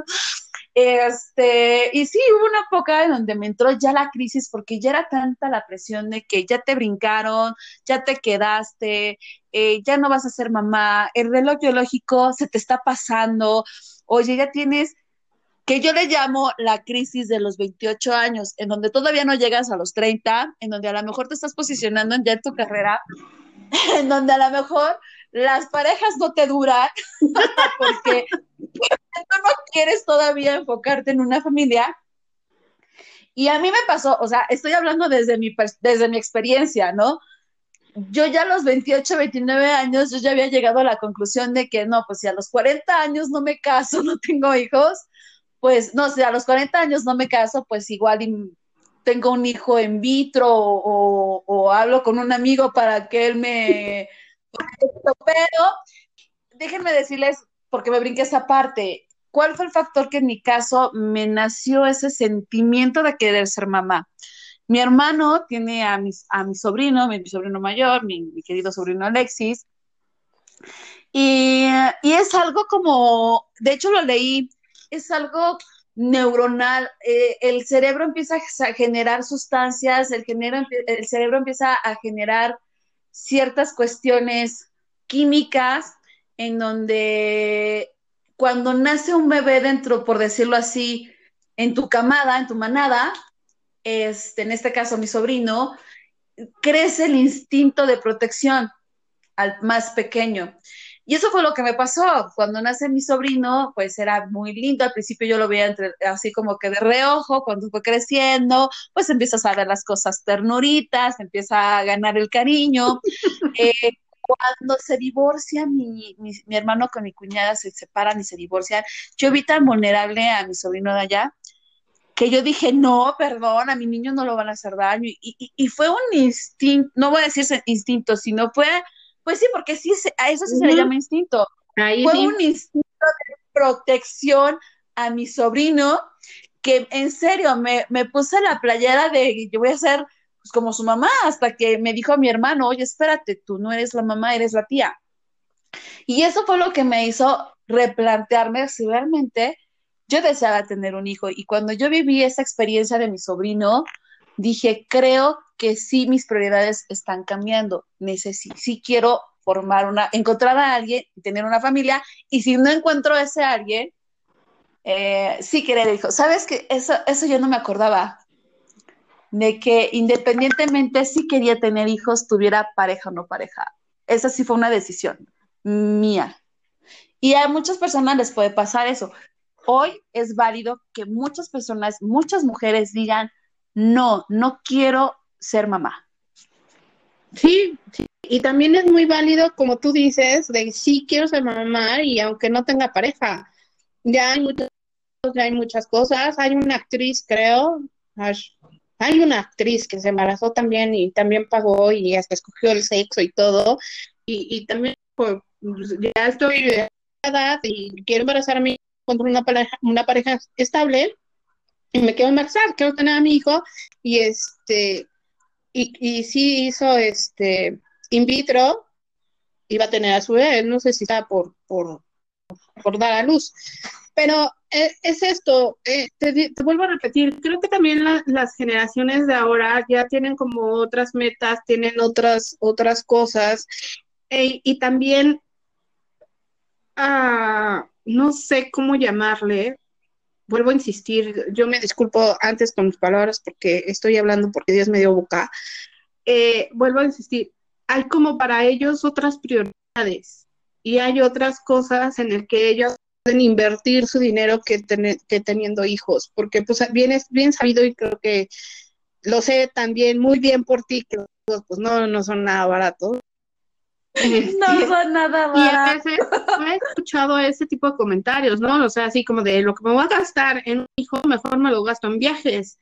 Este, 0.76 1.92
y 1.94 2.06
sí, 2.08 2.20
hubo 2.36 2.48
una 2.48 2.62
época 2.72 3.04
en 3.04 3.12
donde 3.12 3.36
me 3.36 3.46
entró 3.46 3.72
ya 3.72 3.94
la 3.94 4.10
crisis 4.12 4.50
porque 4.50 4.80
ya 4.80 4.90
era 4.90 5.08
tanta 5.08 5.48
la 5.48 5.66
presión 5.68 6.10
de 6.10 6.24
que 6.24 6.46
ya 6.46 6.60
te 6.60 6.74
brincaron, 6.74 7.54
ya 7.86 8.04
te 8.04 8.16
quedaste, 8.16 9.20
eh, 9.52 9.82
ya 9.84 9.98
no 9.98 10.10
vas 10.10 10.26
a 10.26 10.30
ser 10.30 10.50
mamá, 10.50 11.12
el 11.14 11.32
reloj 11.32 11.58
biológico 11.62 12.34
se 12.34 12.48
te 12.48 12.58
está 12.58 12.80
pasando, 12.84 13.64
oye, 14.06 14.36
ya 14.36 14.50
tienes, 14.52 14.96
que 15.66 15.80
yo 15.80 15.94
le 15.94 16.08
llamo 16.08 16.52
la 16.58 16.84
crisis 16.84 17.28
de 17.28 17.40
los 17.40 17.58
28 17.58 18.14
años, 18.14 18.54
en 18.58 18.68
donde 18.68 18.90
todavía 18.90 19.26
no 19.26 19.36
llegas 19.36 19.72
a 19.72 19.78
los 19.78 19.94
30, 19.94 20.56
en 20.60 20.70
donde 20.70 20.90
a 20.90 20.94
lo 20.94 21.04
mejor 21.04 21.28
te 21.28 21.36
estás 21.36 21.54
posicionando 21.54 22.16
ya 22.26 22.34
en 22.34 22.42
tu 22.42 22.54
carrera, 22.54 23.00
en 23.98 24.10
donde 24.10 24.34
a 24.34 24.38
lo 24.38 24.50
mejor 24.50 25.00
las 25.34 25.66
parejas 25.68 26.16
no 26.20 26.34
te 26.34 26.48
duran 26.48 26.88
porque 27.78 28.26
tú 28.30 29.38
no 29.44 29.50
quieres 29.72 30.06
todavía 30.06 30.56
enfocarte 30.56 31.12
en 31.12 31.22
una 31.22 31.42
familia. 31.42 31.98
Y 33.36 33.48
a 33.48 33.60
mí 33.60 33.72
me 33.72 33.78
pasó, 33.88 34.18
o 34.22 34.28
sea, 34.28 34.46
estoy 34.50 34.74
hablando 34.74 35.10
desde 35.10 35.40
mi, 35.40 35.56
desde 35.82 36.08
mi 36.08 36.18
experiencia, 36.18 36.92
¿no? 36.92 37.20
Yo 38.12 38.28
ya 38.28 38.44
a 38.44 38.46
los 38.46 38.64
28, 38.64 39.18
29 39.18 39.72
años, 39.72 40.12
yo 40.12 40.20
ya 40.20 40.32
había 40.32 40.48
llegado 40.48 40.80
a 40.80 40.84
la 40.84 40.98
conclusión 40.98 41.54
de 41.54 41.68
que 41.68 41.86
no, 41.88 42.04
pues 42.08 42.20
si 42.20 42.28
a 42.28 42.34
los 42.34 42.50
40 42.50 43.02
años 43.02 43.30
no 43.30 43.42
me 43.42 43.60
caso, 43.60 44.04
no 44.04 44.20
tengo 44.20 44.56
hijos, 44.56 45.00
pues 45.60 45.96
no, 45.96 46.10
si 46.12 46.22
a 46.22 46.32
los 46.32 46.46
40 46.46 46.80
años 46.80 47.06
no 47.06 47.16
me 47.16 47.28
caso, 47.28 47.66
pues 47.68 47.90
igual 47.90 48.20
tengo 49.04 49.32
un 49.32 49.46
hijo 49.48 49.80
en 49.80 50.00
vitro 50.00 50.48
o, 50.48 51.44
o 51.46 51.72
hablo 51.72 52.04
con 52.04 52.20
un 52.20 52.32
amigo 52.32 52.72
para 52.72 53.10
que 53.10 53.26
él 53.26 53.36
me... 53.36 54.10
Pero 55.26 55.64
déjenme 56.56 56.94
decirles 56.94 57.38
porque 57.70 57.92
me 57.92 58.00
brinqué 58.00 58.22
esa 58.22 58.46
parte. 58.48 59.08
¿Cuál 59.32 59.56
fue 59.56 59.66
el 59.66 59.72
factor 59.72 60.10
que 60.10 60.18
en 60.18 60.28
mi 60.28 60.42
caso 60.42 60.92
me 60.94 61.26
nació 61.26 61.86
ese 61.86 62.12
sentimiento 62.12 63.02
de 63.02 63.16
querer 63.18 63.48
ser 63.48 63.68
mamá? 63.68 64.08
Mi 64.68 64.80
hermano 64.80 65.46
tiene 65.48 65.84
a, 65.84 66.00
a 66.30 66.44
mi 66.44 66.56
sobrino, 66.56 67.08
mi, 67.08 67.26
sobrino 67.26 67.60
mayor, 67.60 68.06
mi, 68.06 68.32
querido 68.44 68.72
sobrino 68.72 69.06
Alexis, 69.06 69.66
y, 71.12 71.66
es 72.04 72.34
algo 72.34 72.66
como, 72.70 73.46
de 73.60 73.74
hecho 73.74 73.92
lo 73.92 74.02
leí, 74.04 74.50
es 74.90 75.12
algo 75.12 75.58
neuronal, 75.96 76.90
eh, 77.06 77.38
el 77.42 77.66
cerebro 77.66 78.06
empieza 78.06 78.38
a 78.38 78.74
generar 78.74 79.24
sustancias, 79.24 80.12
el 80.12 80.26
cerebro 81.08 81.38
empieza 81.38 81.74
a 81.74 81.96
generar 82.02 82.58
ciertas 83.14 83.74
cuestiones 83.74 84.72
químicas 85.08 85.94
en 86.36 86.60
donde 86.60 87.92
cuando 88.36 88.74
nace 88.74 89.14
un 89.14 89.30
bebé 89.30 89.62
dentro, 89.62 90.04
por 90.04 90.18
decirlo 90.18 90.56
así, 90.58 91.14
en 91.56 91.76
tu 91.76 91.88
camada, 91.88 92.40
en 92.40 92.48
tu 92.48 92.56
manada, 92.56 93.14
este, 93.84 94.42
en 94.42 94.52
este 94.52 94.74
caso 94.74 94.98
mi 94.98 95.08
sobrino, 95.08 95.78
crece 96.62 97.06
el 97.06 97.16
instinto 97.16 97.86
de 97.86 97.98
protección 97.98 98.70
al 99.36 99.58
más 99.62 99.92
pequeño. 99.92 100.58
Y 101.06 101.16
eso 101.16 101.30
fue 101.32 101.44
lo 101.44 101.54
que 101.54 101.64
me 101.64 101.74
pasó. 101.74 102.32
Cuando 102.36 102.62
nace 102.62 102.90
mi 102.90 103.02
sobrino, 103.02 103.74
pues 103.76 104.00
era 104.00 104.28
muy 104.30 104.54
lindo. 104.54 104.86
Al 104.86 104.94
principio 104.94 105.28
yo 105.28 105.38
lo 105.38 105.48
veía 105.48 105.68
entre, 105.68 105.92
así 106.06 106.32
como 106.32 106.58
que 106.58 106.70
de 106.70 106.80
reojo. 106.80 107.44
Cuando 107.44 107.70
fue 107.70 107.82
creciendo, 107.82 108.70
pues 108.94 109.10
empiezas 109.10 109.46
a 109.46 109.54
ver 109.54 109.68
las 109.68 109.84
cosas 109.84 110.24
ternuritas, 110.24 111.20
empieza 111.20 111.78
a 111.78 111.84
ganar 111.84 112.18
el 112.18 112.30
cariño. 112.30 113.00
Eh, 113.56 113.92
cuando 114.22 114.78
se 114.80 114.98
divorcia 114.98 115.66
mi, 115.66 116.16
mi, 116.18 116.56
hermano 116.56 116.88
con 116.92 117.04
mi 117.04 117.14
cuñada, 117.14 117.56
se 117.56 117.72
separan 117.72 118.20
y 118.20 118.24
se 118.24 118.38
divorcian, 118.38 118.84
yo 119.18 119.32
vi 119.32 119.44
tan 119.44 119.66
vulnerable 119.66 120.30
a 120.30 120.48
mi 120.48 120.56
sobrino 120.56 120.94
de 120.94 121.02
allá 121.02 121.36
que 122.16 122.30
yo 122.30 122.42
dije, 122.42 122.74
no, 122.74 123.16
perdón, 123.18 123.70
a 123.70 123.76
mi 123.76 123.86
niño 123.86 124.14
no 124.14 124.26
lo 124.26 124.36
van 124.36 124.50
a 124.50 124.54
hacer 124.54 124.76
daño. 124.76 125.10
Y, 125.22 125.54
y, 125.56 125.68
fue 125.68 125.90
un 125.90 125.98
instinto, 126.14 126.90
no 126.96 127.12
voy 127.12 127.22
a 127.22 127.26
decir 127.26 127.46
instinto, 127.66 128.16
sino 128.16 128.52
fue, 128.54 128.68
pues 129.24 129.40
sí, 129.40 129.48
porque 129.54 129.76
sí, 129.76 129.94
a 130.18 130.32
eso 130.32 130.46
sí 130.46 130.58
se 130.58 130.66
le 130.66 130.76
llama 130.76 130.96
instinto. 130.96 131.48
fue 131.76 132.20
un 132.20 132.40
instinto 132.40 132.88
de 133.28 133.36
protección 133.54 134.58
a 134.96 135.10
mi 135.10 135.28
sobrino 135.28 136.00
que 136.62 136.88
en 136.92 137.12
serio 137.12 137.56
me, 137.58 137.86
me 137.90 138.06
puse 138.06 138.40
la 138.42 138.60
playera 138.62 139.10
de 139.10 139.50
yo 139.52 139.60
voy 139.60 139.70
a 139.70 139.78
ser 139.78 140.06
pues 140.44 140.52
como 140.52 140.74
su 140.74 140.84
mamá, 140.84 141.10
hasta 141.24 141.56
que 141.56 141.78
me 141.78 141.94
dijo 141.94 142.12
a 142.12 142.18
mi 142.18 142.30
hermano, 142.30 142.68
oye, 142.68 142.84
espérate, 142.84 143.42
tú 143.46 143.60
no 143.60 143.72
eres 143.72 143.94
la 143.94 144.04
mamá, 144.04 144.36
eres 144.36 144.52
la 144.52 144.66
tía. 144.66 145.00
Y 146.06 146.24
eso 146.24 146.46
fue 146.46 146.58
lo 146.58 146.74
que 146.74 146.84
me 146.84 147.08
hizo 147.08 147.54
replantearme 147.66 148.68
si 148.68 148.86
realmente 148.86 149.58
yo 150.10 150.22
deseaba 150.22 150.64
tener 150.64 150.96
un 150.96 151.08
hijo. 151.08 151.30
Y 151.30 151.46
cuando 151.46 151.72
yo 151.72 151.90
viví 151.90 152.24
esa 152.24 152.42
experiencia 152.42 152.98
de 152.98 153.10
mi 153.10 153.20
sobrino, 153.20 153.86
dije, 154.38 154.86
creo 154.90 155.40
que 155.58 155.76
sí, 155.76 156.08
mis 156.08 156.26
prioridades 156.26 156.86
están 156.90 157.24
cambiando. 157.24 157.86
Necesito, 158.00 158.56
sí 158.58 158.82
quiero 158.84 159.22
formar 159.44 159.88
una, 159.88 160.10
encontrar 160.12 160.58
a 160.58 160.76
alguien 160.76 161.04
tener 161.22 161.46
una 161.46 161.60
familia. 161.60 162.04
Y 162.30 162.44
si 162.44 162.58
no 162.58 162.70
encuentro 162.70 163.16
a 163.16 163.22
ese 163.22 163.44
alguien, 163.44 163.92
eh, 164.84 165.38
sí 165.42 165.64
querer 165.64 165.94
hijo. 165.94 166.12
¿Sabes 166.12 166.46
que 166.46 166.68
Eso, 166.70 166.94
eso 167.08 167.26
yo 167.26 167.40
no 167.40 167.48
me 167.48 167.56
acordaba 167.56 168.20
de 169.32 169.60
que 169.60 169.90
independientemente 169.94 171.06
si 171.06 171.28
quería 171.28 171.60
tener 171.60 171.88
hijos, 171.88 172.28
tuviera 172.28 172.70
pareja 172.76 173.10
o 173.10 173.14
no 173.14 173.26
pareja. 173.26 173.66
Esa 174.06 174.30
sí 174.30 174.44
fue 174.44 174.56
una 174.56 174.70
decisión 174.70 175.28
mía. 175.64 176.38
Y 177.20 177.34
a 177.36 177.48
muchas 177.48 177.78
personas 177.78 178.18
les 178.18 178.32
puede 178.32 178.50
pasar 178.50 178.88
eso. 178.88 179.12
Hoy 179.66 180.04
es 180.12 180.36
válido 180.36 180.82
que 180.94 181.06
muchas 181.06 181.50
personas, 181.50 182.02
muchas 182.02 182.44
mujeres 182.44 182.92
digan, 182.92 183.32
no, 183.74 184.26
no 184.30 184.60
quiero 184.64 185.16
ser 185.40 185.68
mamá. 185.68 186.08
Sí, 187.36 187.78
sí. 187.92 188.06
Y 188.30 188.40
también 188.40 188.76
es 188.76 188.86
muy 188.86 189.06
válido, 189.06 189.54
como 189.56 189.78
tú 189.78 189.92
dices, 189.92 190.48
de 190.48 190.72
sí 190.72 191.06
quiero 191.08 191.28
ser 191.28 191.44
mamá 191.44 192.02
y 192.02 192.20
aunque 192.20 192.50
no 192.50 192.64
tenga 192.64 192.94
pareja. 192.94 193.52
Ya 194.04 194.34
hay 194.34 194.42
muchas, 194.42 194.70
ya 195.34 195.44
hay 195.44 195.52
muchas 195.52 195.88
cosas. 195.88 196.40
Hay 196.40 196.56
una 196.56 196.76
actriz, 196.76 197.26
creo, 197.28 197.82
hay 198.16 199.20
una 199.20 199.40
actriz 199.40 199.88
que 199.88 200.00
se 200.00 200.10
embarazó 200.10 200.52
también 200.52 200.96
y 200.96 201.12
también 201.12 201.48
pagó 201.50 201.92
y 201.92 202.16
hasta 202.16 202.36
escogió 202.36 202.72
el 202.72 202.84
sexo 202.84 203.22
y 203.22 203.32
todo. 203.32 203.78
Y, 204.26 204.66
también, 204.68 204.96
pues, 205.16 205.36
ya 205.62 206.28
estoy 206.28 206.64
de 206.64 206.88
edad 207.24 207.60
y 207.64 208.04
quiero 208.06 208.22
embarazar 208.22 208.58
a 208.58 208.62
mi 208.62 208.78
encontrar 209.06 209.30
una 209.30 209.44
pareja, 209.44 209.78
una 209.82 210.06
pareja 210.06 210.40
estable 210.56 211.16
y 211.94 212.00
me 212.00 212.16
quiero 212.16 212.30
embarazar, 212.30 212.76
quiero 212.76 212.94
tener 212.94 213.16
a 213.16 213.22
mi 213.22 213.36
hijo 213.36 213.64
y 214.02 214.20
este 214.20 215.08
y, 215.72 215.94
y 216.00 216.24
sí 216.24 216.68
hizo 216.68 216.98
este 216.98 217.80
in 218.10 218.26
vitro 218.26 218.86
iba 219.74 219.86
a 219.86 219.90
tener 219.90 220.14
a 220.14 220.22
su 220.22 220.34
bebé, 220.34 220.64
no 220.64 220.80
sé 220.80 220.94
si 220.94 221.04
está 221.04 221.26
por, 221.28 221.56
por, 221.68 222.02
por 222.82 222.98
dar 222.98 223.14
a 223.14 223.24
luz. 223.24 223.54
Pero 224.16 224.52
eh, 224.70 224.92
es 225.02 225.24
esto, 225.24 225.80
eh, 225.84 226.10
te, 226.18 226.52
vuelvo 226.64 226.84
a 226.84 226.88
repetir, 226.88 227.42
creo 227.42 227.60
que 227.60 227.68
también 227.68 228.04
las 228.04 228.56
generaciones 228.56 229.26
de 229.26 229.34
ahora 229.34 229.84
ya 229.90 230.06
tienen 230.08 230.36
como 230.36 230.74
otras 230.74 231.16
metas, 231.16 231.60
tienen 231.66 232.00
otras, 232.00 232.56
otras 232.60 233.04
cosas, 233.04 233.66
e, 234.30 234.62
y 234.64 234.78
también, 234.78 235.42
ah, 236.96 237.88
no 238.06 238.32
sé 238.34 238.70
cómo 238.72 238.96
llamarle, 238.96 239.80
vuelvo 240.48 240.70
a 240.70 240.74
insistir, 240.74 241.46
yo 241.52 241.68
me 241.68 241.80
disculpo 241.80 242.36
antes 242.42 242.74
con 242.74 242.88
mis 242.88 242.98
palabras 242.98 243.42
porque 243.44 243.84
estoy 243.88 244.18
hablando 244.18 244.52
porque 244.52 244.74
Dios 244.74 244.90
me 244.90 245.00
dio 245.00 245.14
boca, 245.14 245.50
eh, 246.26 246.70
vuelvo 246.74 247.00
a 247.00 247.06
insistir, 247.06 247.52
hay 247.88 248.04
como 248.06 248.38
para 248.38 248.64
ellos 248.66 249.06
otras 249.06 249.38
prioridades 249.40 250.48
y 250.84 251.00
hay 251.00 251.22
otras 251.22 251.60
cosas 251.60 252.20
en 252.20 252.32
el 252.32 252.48
que 252.48 252.70
ellos 252.70 252.96
pueden 253.24 253.42
invertir 253.42 254.08
su 254.08 254.20
dinero 254.20 254.62
que, 254.66 254.84
que 255.28 255.40
teniendo 255.40 255.86
hijos, 255.86 256.32
porque 256.36 256.62
pues 256.62 256.86
bien, 256.92 257.12
es 257.12 257.26
bien 257.30 257.54
sabido 257.54 257.84
y 257.84 257.96
creo 257.96 258.20
que 258.22 258.50
lo 259.22 259.42
sé 259.42 259.72
también 259.74 260.20
muy 260.20 260.40
bien 260.40 260.64
por 260.66 260.84
ti, 260.84 261.06
que 261.10 261.18
los 261.18 261.28
hijos 261.48 261.64
pues 261.68 261.80
no, 261.80 262.06
no 262.08 262.24
son 262.24 262.44
nada 262.44 262.66
baratos. 262.66 263.20
No 264.14 264.88
son 264.88 265.14
nada 265.14 265.48
baratos. 265.48 265.58
Y 265.58 265.70
a 265.76 265.94
veces 265.94 266.28
he 266.68 266.76
escuchado 266.76 267.40
ese 267.40 267.66
tipo 267.66 267.90
de 267.90 267.98
comentarios, 267.98 268.60
¿no? 268.60 268.86
O 268.86 268.90
sea, 268.90 269.06
así 269.06 269.26
como 269.26 269.42
de 269.42 269.62
lo 269.62 269.74
que 269.74 269.84
me 269.84 269.92
voy 269.92 270.04
a 270.04 270.08
gastar 270.08 270.62
en 270.66 270.82
un 270.82 270.88
hijo, 270.96 271.20
mejor 271.28 271.58
me 271.58 271.72
lo 271.72 271.84
gasto 271.84 272.08
en 272.08 272.20
viajes. 272.20 272.78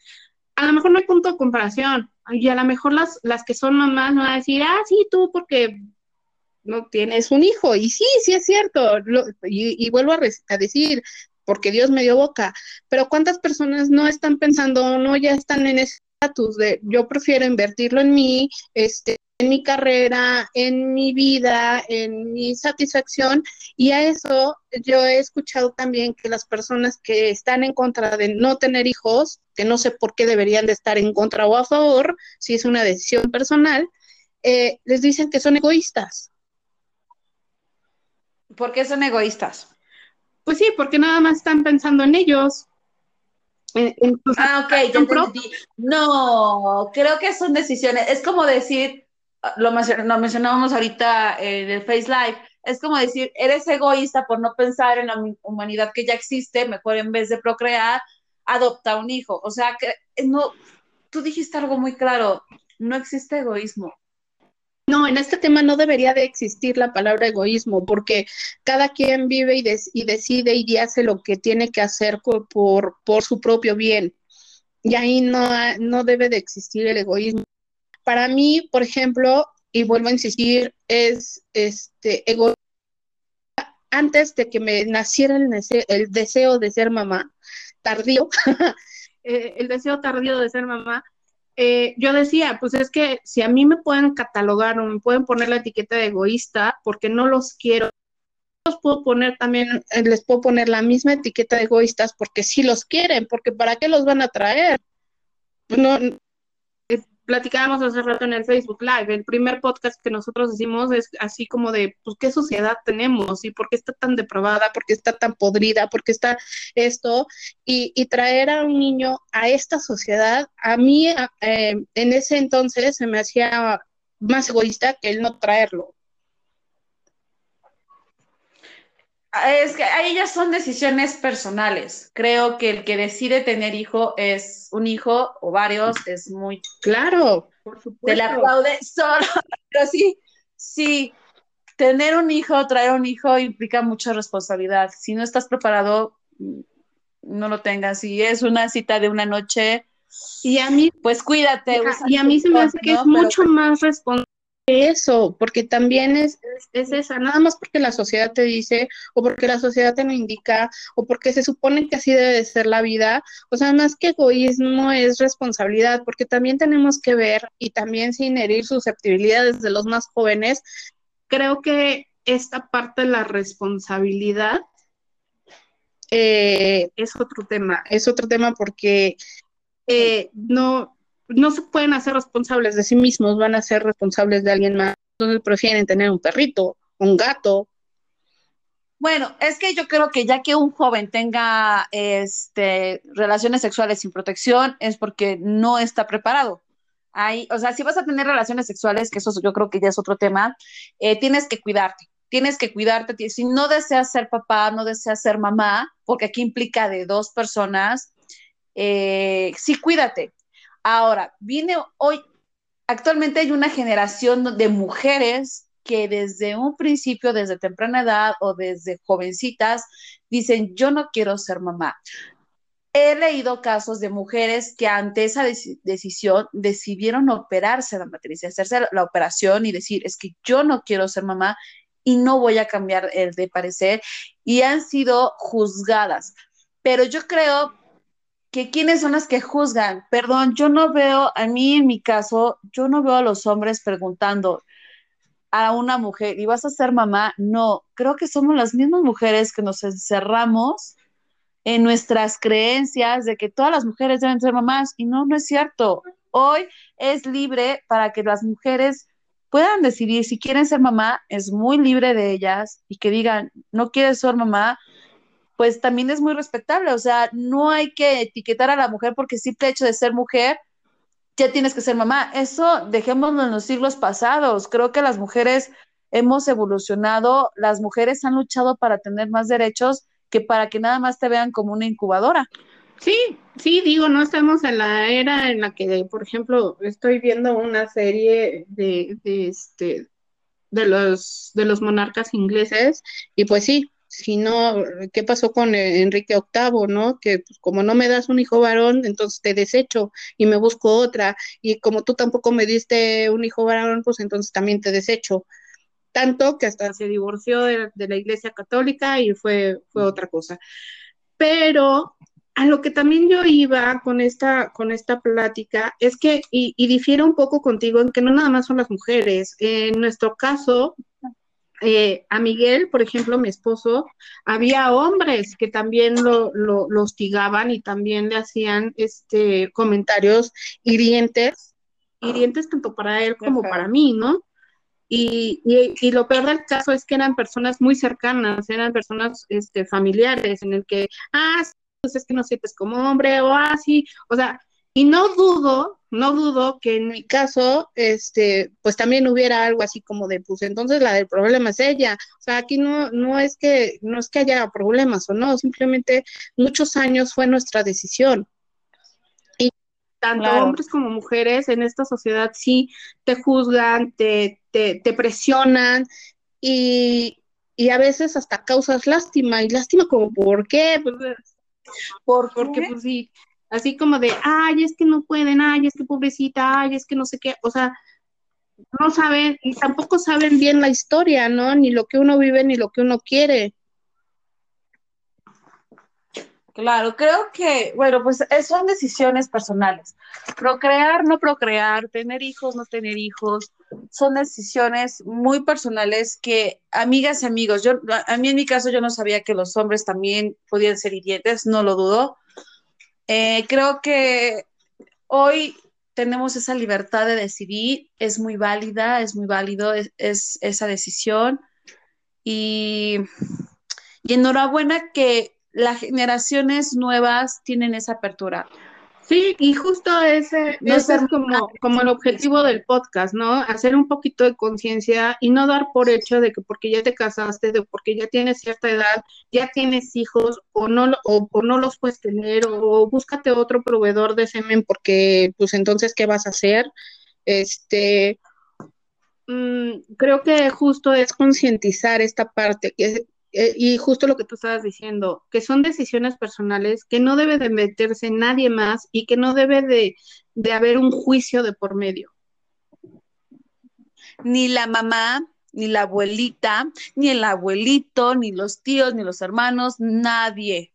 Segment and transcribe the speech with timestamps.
[0.56, 2.12] A lo mejor no hay punto de comparación.
[2.30, 5.08] Y a lo mejor las, las que son mamás no van a decir, ah, sí,
[5.10, 5.80] tú, porque
[6.64, 7.76] no tienes un hijo.
[7.76, 8.98] Y sí, sí es cierto.
[9.44, 10.20] y, vuelvo a,
[10.50, 11.02] a, decir,
[11.46, 12.54] porque Dios me dio boca,
[12.90, 17.46] pero ¿cuántas personas no están pensando, no ya están en ese estatus de yo prefiero
[17.46, 23.44] invertirlo en mí, este, en mi carrera, en mi vida, en mi satisfacción.
[23.76, 28.36] Y a eso yo he escuchado también que las personas que están en contra de
[28.36, 31.66] no tener hijos, que no sé por qué deberían de estar en contra o a
[31.66, 33.90] favor, si es una decisión personal,
[34.44, 36.32] eh, les dicen que son egoístas.
[38.56, 39.70] ¿Por qué son egoístas?
[40.44, 42.68] Pues sí, porque nada más están pensando en ellos.
[44.38, 45.32] ah, ok, ya
[45.78, 48.10] No, creo que son decisiones.
[48.10, 49.08] Es como decir,
[49.58, 55.00] lo, mencionábamos ahorita en el Face Live, es como decir, eres egoísta por no pensar
[55.00, 58.02] en la humanidad que ya existe, mejor en vez de procrear,
[58.46, 59.40] adopta un hijo.
[59.44, 59.94] O sea, que
[60.24, 60.54] no,
[61.10, 62.44] tú dijiste algo muy claro,
[62.78, 63.94] no existe egoísmo.
[64.88, 68.26] No, en este tema no debería de existir la palabra egoísmo, porque
[68.64, 72.98] cada quien vive y, y decide y hace lo que tiene que hacer por, por,
[73.06, 74.14] por su propio bien.
[74.84, 75.48] Y ahí no,
[75.80, 77.44] no debe de existir el egoísmo.
[78.04, 82.54] Para mí, por ejemplo, y vuelvo a insistir, es este ego
[83.92, 87.32] antes de que me naciera el deseo, de ser mamá,
[87.82, 88.30] tardío,
[89.24, 91.04] eh, el deseo tardío de ser mamá,
[91.58, 95.26] eh, yo decía, pues es que si a mí me pueden catalogar o me pueden
[95.26, 97.90] poner la etiqueta de egoísta porque no los quiero,
[98.66, 102.64] los puedo poner también, eh, les puedo poner la misma etiqueta de egoístas porque sí
[102.64, 104.80] los quieren, porque ¿para qué los van a traer?
[105.70, 106.00] No,
[107.26, 111.48] platicábamos hace rato en el Facebook Live, el primer podcast que nosotros hicimos es así
[111.48, 113.46] como de, pues, ¿qué sociedad tenemos?
[113.46, 114.72] ¿Y por qué está tan depravada?
[114.74, 115.88] ¿Por qué está tan podrida?
[115.88, 116.38] ¿Por qué está
[116.76, 117.28] esto?
[117.66, 121.08] Y, traer a un niño a esta sociedad, a mí
[121.40, 123.80] eh, en ese entonces se me hacía
[124.20, 125.96] más egoísta que el no traerlo.
[129.34, 132.12] Es que ahí ya son decisiones personales.
[132.14, 137.50] Creo que el que decide tener hijo es un hijo o varios, es muy claro,
[137.64, 138.08] por supuesto.
[138.08, 139.26] Te la aplaude solo,
[139.70, 140.20] pero sí,
[140.58, 141.14] sí,
[141.78, 144.92] tener un hijo, traer un hijo implica mucha responsabilidad.
[144.98, 146.18] Si no estás preparado,
[147.22, 148.00] no lo tengas.
[148.00, 149.88] Si es una cita de una noche,
[150.44, 151.82] y a mí, pues cuídate.
[152.08, 154.31] Y a, mí se me hace que es mucho más responsable
[154.66, 156.40] eso, porque también es,
[156.74, 160.12] es, esa, nada más porque la sociedad te dice, o porque la sociedad te lo
[160.12, 163.96] indica, o porque se supone que así debe de ser la vida, o sea, más
[163.96, 169.72] que egoísmo es responsabilidad, porque también tenemos que ver, y también sin herir susceptibilidades de
[169.72, 170.62] los más jóvenes,
[171.28, 174.62] creo que esta parte de la responsabilidad
[176.12, 179.16] eh, es otro tema, es otro tema porque
[179.88, 180.98] eh, no,
[181.36, 184.96] no se pueden hacer responsables de sí mismos, van a ser responsables de alguien más.
[185.18, 187.68] Entonces prefieren tener un perrito, un gato.
[189.00, 194.12] Bueno, es que yo creo que ya que un joven tenga este, relaciones sexuales sin
[194.12, 196.62] protección es porque no está preparado.
[197.14, 199.90] Hay, o sea, si vas a tener relaciones sexuales, que eso yo creo que ya
[199.90, 200.56] es otro tema,
[201.00, 203.30] eh, tienes que cuidarte, tienes que cuidarte.
[203.30, 208.14] Si no deseas ser papá, no deseas ser mamá, porque aquí implica de dos personas,
[208.76, 210.32] eh, sí cuídate,
[210.84, 212.22] Ahora, viene hoy,
[212.88, 219.00] actualmente hay una generación de mujeres que desde un principio, desde temprana edad o desde
[219.04, 219.84] jovencitas,
[220.30, 221.96] dicen, yo no quiero ser mamá.
[222.94, 225.46] He leído casos de mujeres que ante esa
[225.84, 231.08] decisión decidieron operarse la matriz, hacerse la operación y decir, es que yo no quiero
[231.08, 231.58] ser mamá
[232.04, 234.02] y no voy a cambiar el de parecer
[234.44, 236.34] y han sido juzgadas.
[236.82, 237.81] Pero yo creo
[238.52, 240.06] que quiénes son las que juzgan.
[240.12, 243.82] Perdón, yo no veo, a mí en mi caso, yo no veo a los hombres
[243.82, 244.64] preguntando
[245.52, 247.34] a una mujer, ¿y vas a ser mamá?
[247.38, 250.96] No, creo que somos las mismas mujeres que nos encerramos
[251.64, 255.46] en nuestras creencias de que todas las mujeres deben ser mamás y no, no es
[255.46, 256.04] cierto.
[256.32, 259.08] Hoy es libre para que las mujeres
[259.50, 263.92] puedan decidir si quieren ser mamá, es muy libre de ellas y que digan, no
[263.92, 264.80] quieres ser mamá,
[265.56, 266.94] pues también es muy respetable.
[266.94, 270.58] O sea, no hay que etiquetar a la mujer porque simple hecho de ser mujer,
[271.38, 272.32] ya tienes que ser mamá.
[272.34, 274.68] Eso dejémoslo en los siglos pasados.
[274.68, 275.72] Creo que las mujeres
[276.12, 281.20] hemos evolucionado, las mujeres han luchado para tener más derechos que para que nada más
[281.20, 282.48] te vean como una incubadora.
[283.00, 287.58] Sí, sí, digo, no estamos en la era en la que, por ejemplo, estoy viendo
[287.58, 290.08] una serie de, de este
[290.70, 293.04] de los de los monarcas ingleses
[293.36, 297.18] y pues sí, si no, ¿qué pasó con Enrique VIII, no?
[297.20, 300.94] Que pues, como no me das un hijo varón, entonces te desecho y me busco
[300.98, 305.46] otra, y como tú tampoco me diste un hijo varón, pues entonces también te desecho.
[306.12, 310.60] tanto que hasta se divorció de, la Iglesia Católica y fue, fue otra cosa.
[311.38, 312.16] Pero
[312.56, 316.88] a lo que también yo iba con esta, con esta plática es que, y, y
[316.88, 319.56] difiere un poco contigo, en que no nada más son las mujeres.
[319.60, 320.96] En nuestro caso,
[321.82, 324.06] eh, a Miguel, por ejemplo, mi esposo,
[324.46, 331.74] había hombres que también lo, lo, hostigaban y también le hacían este, comentarios hirientes,
[332.20, 334.44] hirientes tanto para él como para mí, ¿no?
[335.10, 335.62] Y,
[336.00, 340.62] y, lo peor del caso es que eran personas muy cercanas, eran personas este, familiares,
[340.62, 341.64] en el que, ah,
[342.00, 344.62] pues es que no sientes como hombre, o así, ah, o sea,
[344.94, 350.02] y no dudo, no dudo que en mi caso, este, pues también hubiera algo así
[350.02, 352.18] como de, pues entonces la del problema es ella.
[352.40, 356.26] O sea, aquí no, no es que, no es que haya problemas o no, simplemente
[356.58, 358.48] muchos años fue nuestra decisión.
[359.58, 359.72] Y
[360.20, 362.90] tanto hombres como mujeres en esta sociedad sí
[363.24, 366.06] te juzgan, te, te, te presionan
[366.60, 367.42] y,
[367.78, 369.64] y a veces hasta causas lástima.
[369.64, 371.00] Y lástima como, ¿por qué?
[371.02, 371.16] Pues,
[372.26, 373.32] ¿Por porque pues sí
[373.72, 377.16] así como de, ay, es que no pueden, ay, es que pobrecita, ay, es que
[377.16, 377.98] no sé qué, o sea,
[379.00, 381.74] no saben y tampoco saben bien la historia, ¿no?
[381.76, 383.74] Ni lo que uno vive ni lo que uno quiere.
[386.74, 390.16] Claro, creo que, bueno, pues son decisiones personales.
[390.56, 393.72] Procrear, no procrear, tener hijos, no tener hijos,
[394.10, 399.02] son decisiones muy personales que, amigas y amigos, yo, a mí en mi caso yo
[399.02, 402.38] no sabía que los hombres también podían ser hirientes, no lo dudo,
[403.28, 404.66] eh, creo que
[405.28, 405.76] hoy
[406.14, 411.60] tenemos esa libertad de decidir, es muy válida, es muy válido es, esa decisión
[412.44, 413.20] y,
[414.24, 418.68] y enhorabuena que las generaciones nuevas tienen esa apertura.
[419.24, 423.54] Sí, y justo ese, es como, como el objetivo del podcast, ¿no?
[423.54, 427.14] Hacer un poquito de conciencia y no dar por hecho de que porque ya te
[427.14, 431.98] casaste, de porque ya tienes cierta edad, ya tienes hijos o no, o, no los
[431.98, 436.92] puedes tener o búscate otro proveedor de semen porque pues entonces, ¿qué vas a hacer?
[437.46, 438.40] Este,
[439.48, 444.56] mm, creo que justo es concientizar esta parte, que eh, y justo lo que tú
[444.56, 449.38] estabas diciendo, que son decisiones personales, que no debe de meterse nadie más y que
[449.38, 450.16] no debe de,
[450.56, 452.32] de haber un juicio de por medio.
[454.44, 459.96] Ni la mamá, ni la abuelita, ni el abuelito, ni los tíos, ni los hermanos,
[460.00, 460.92] nadie.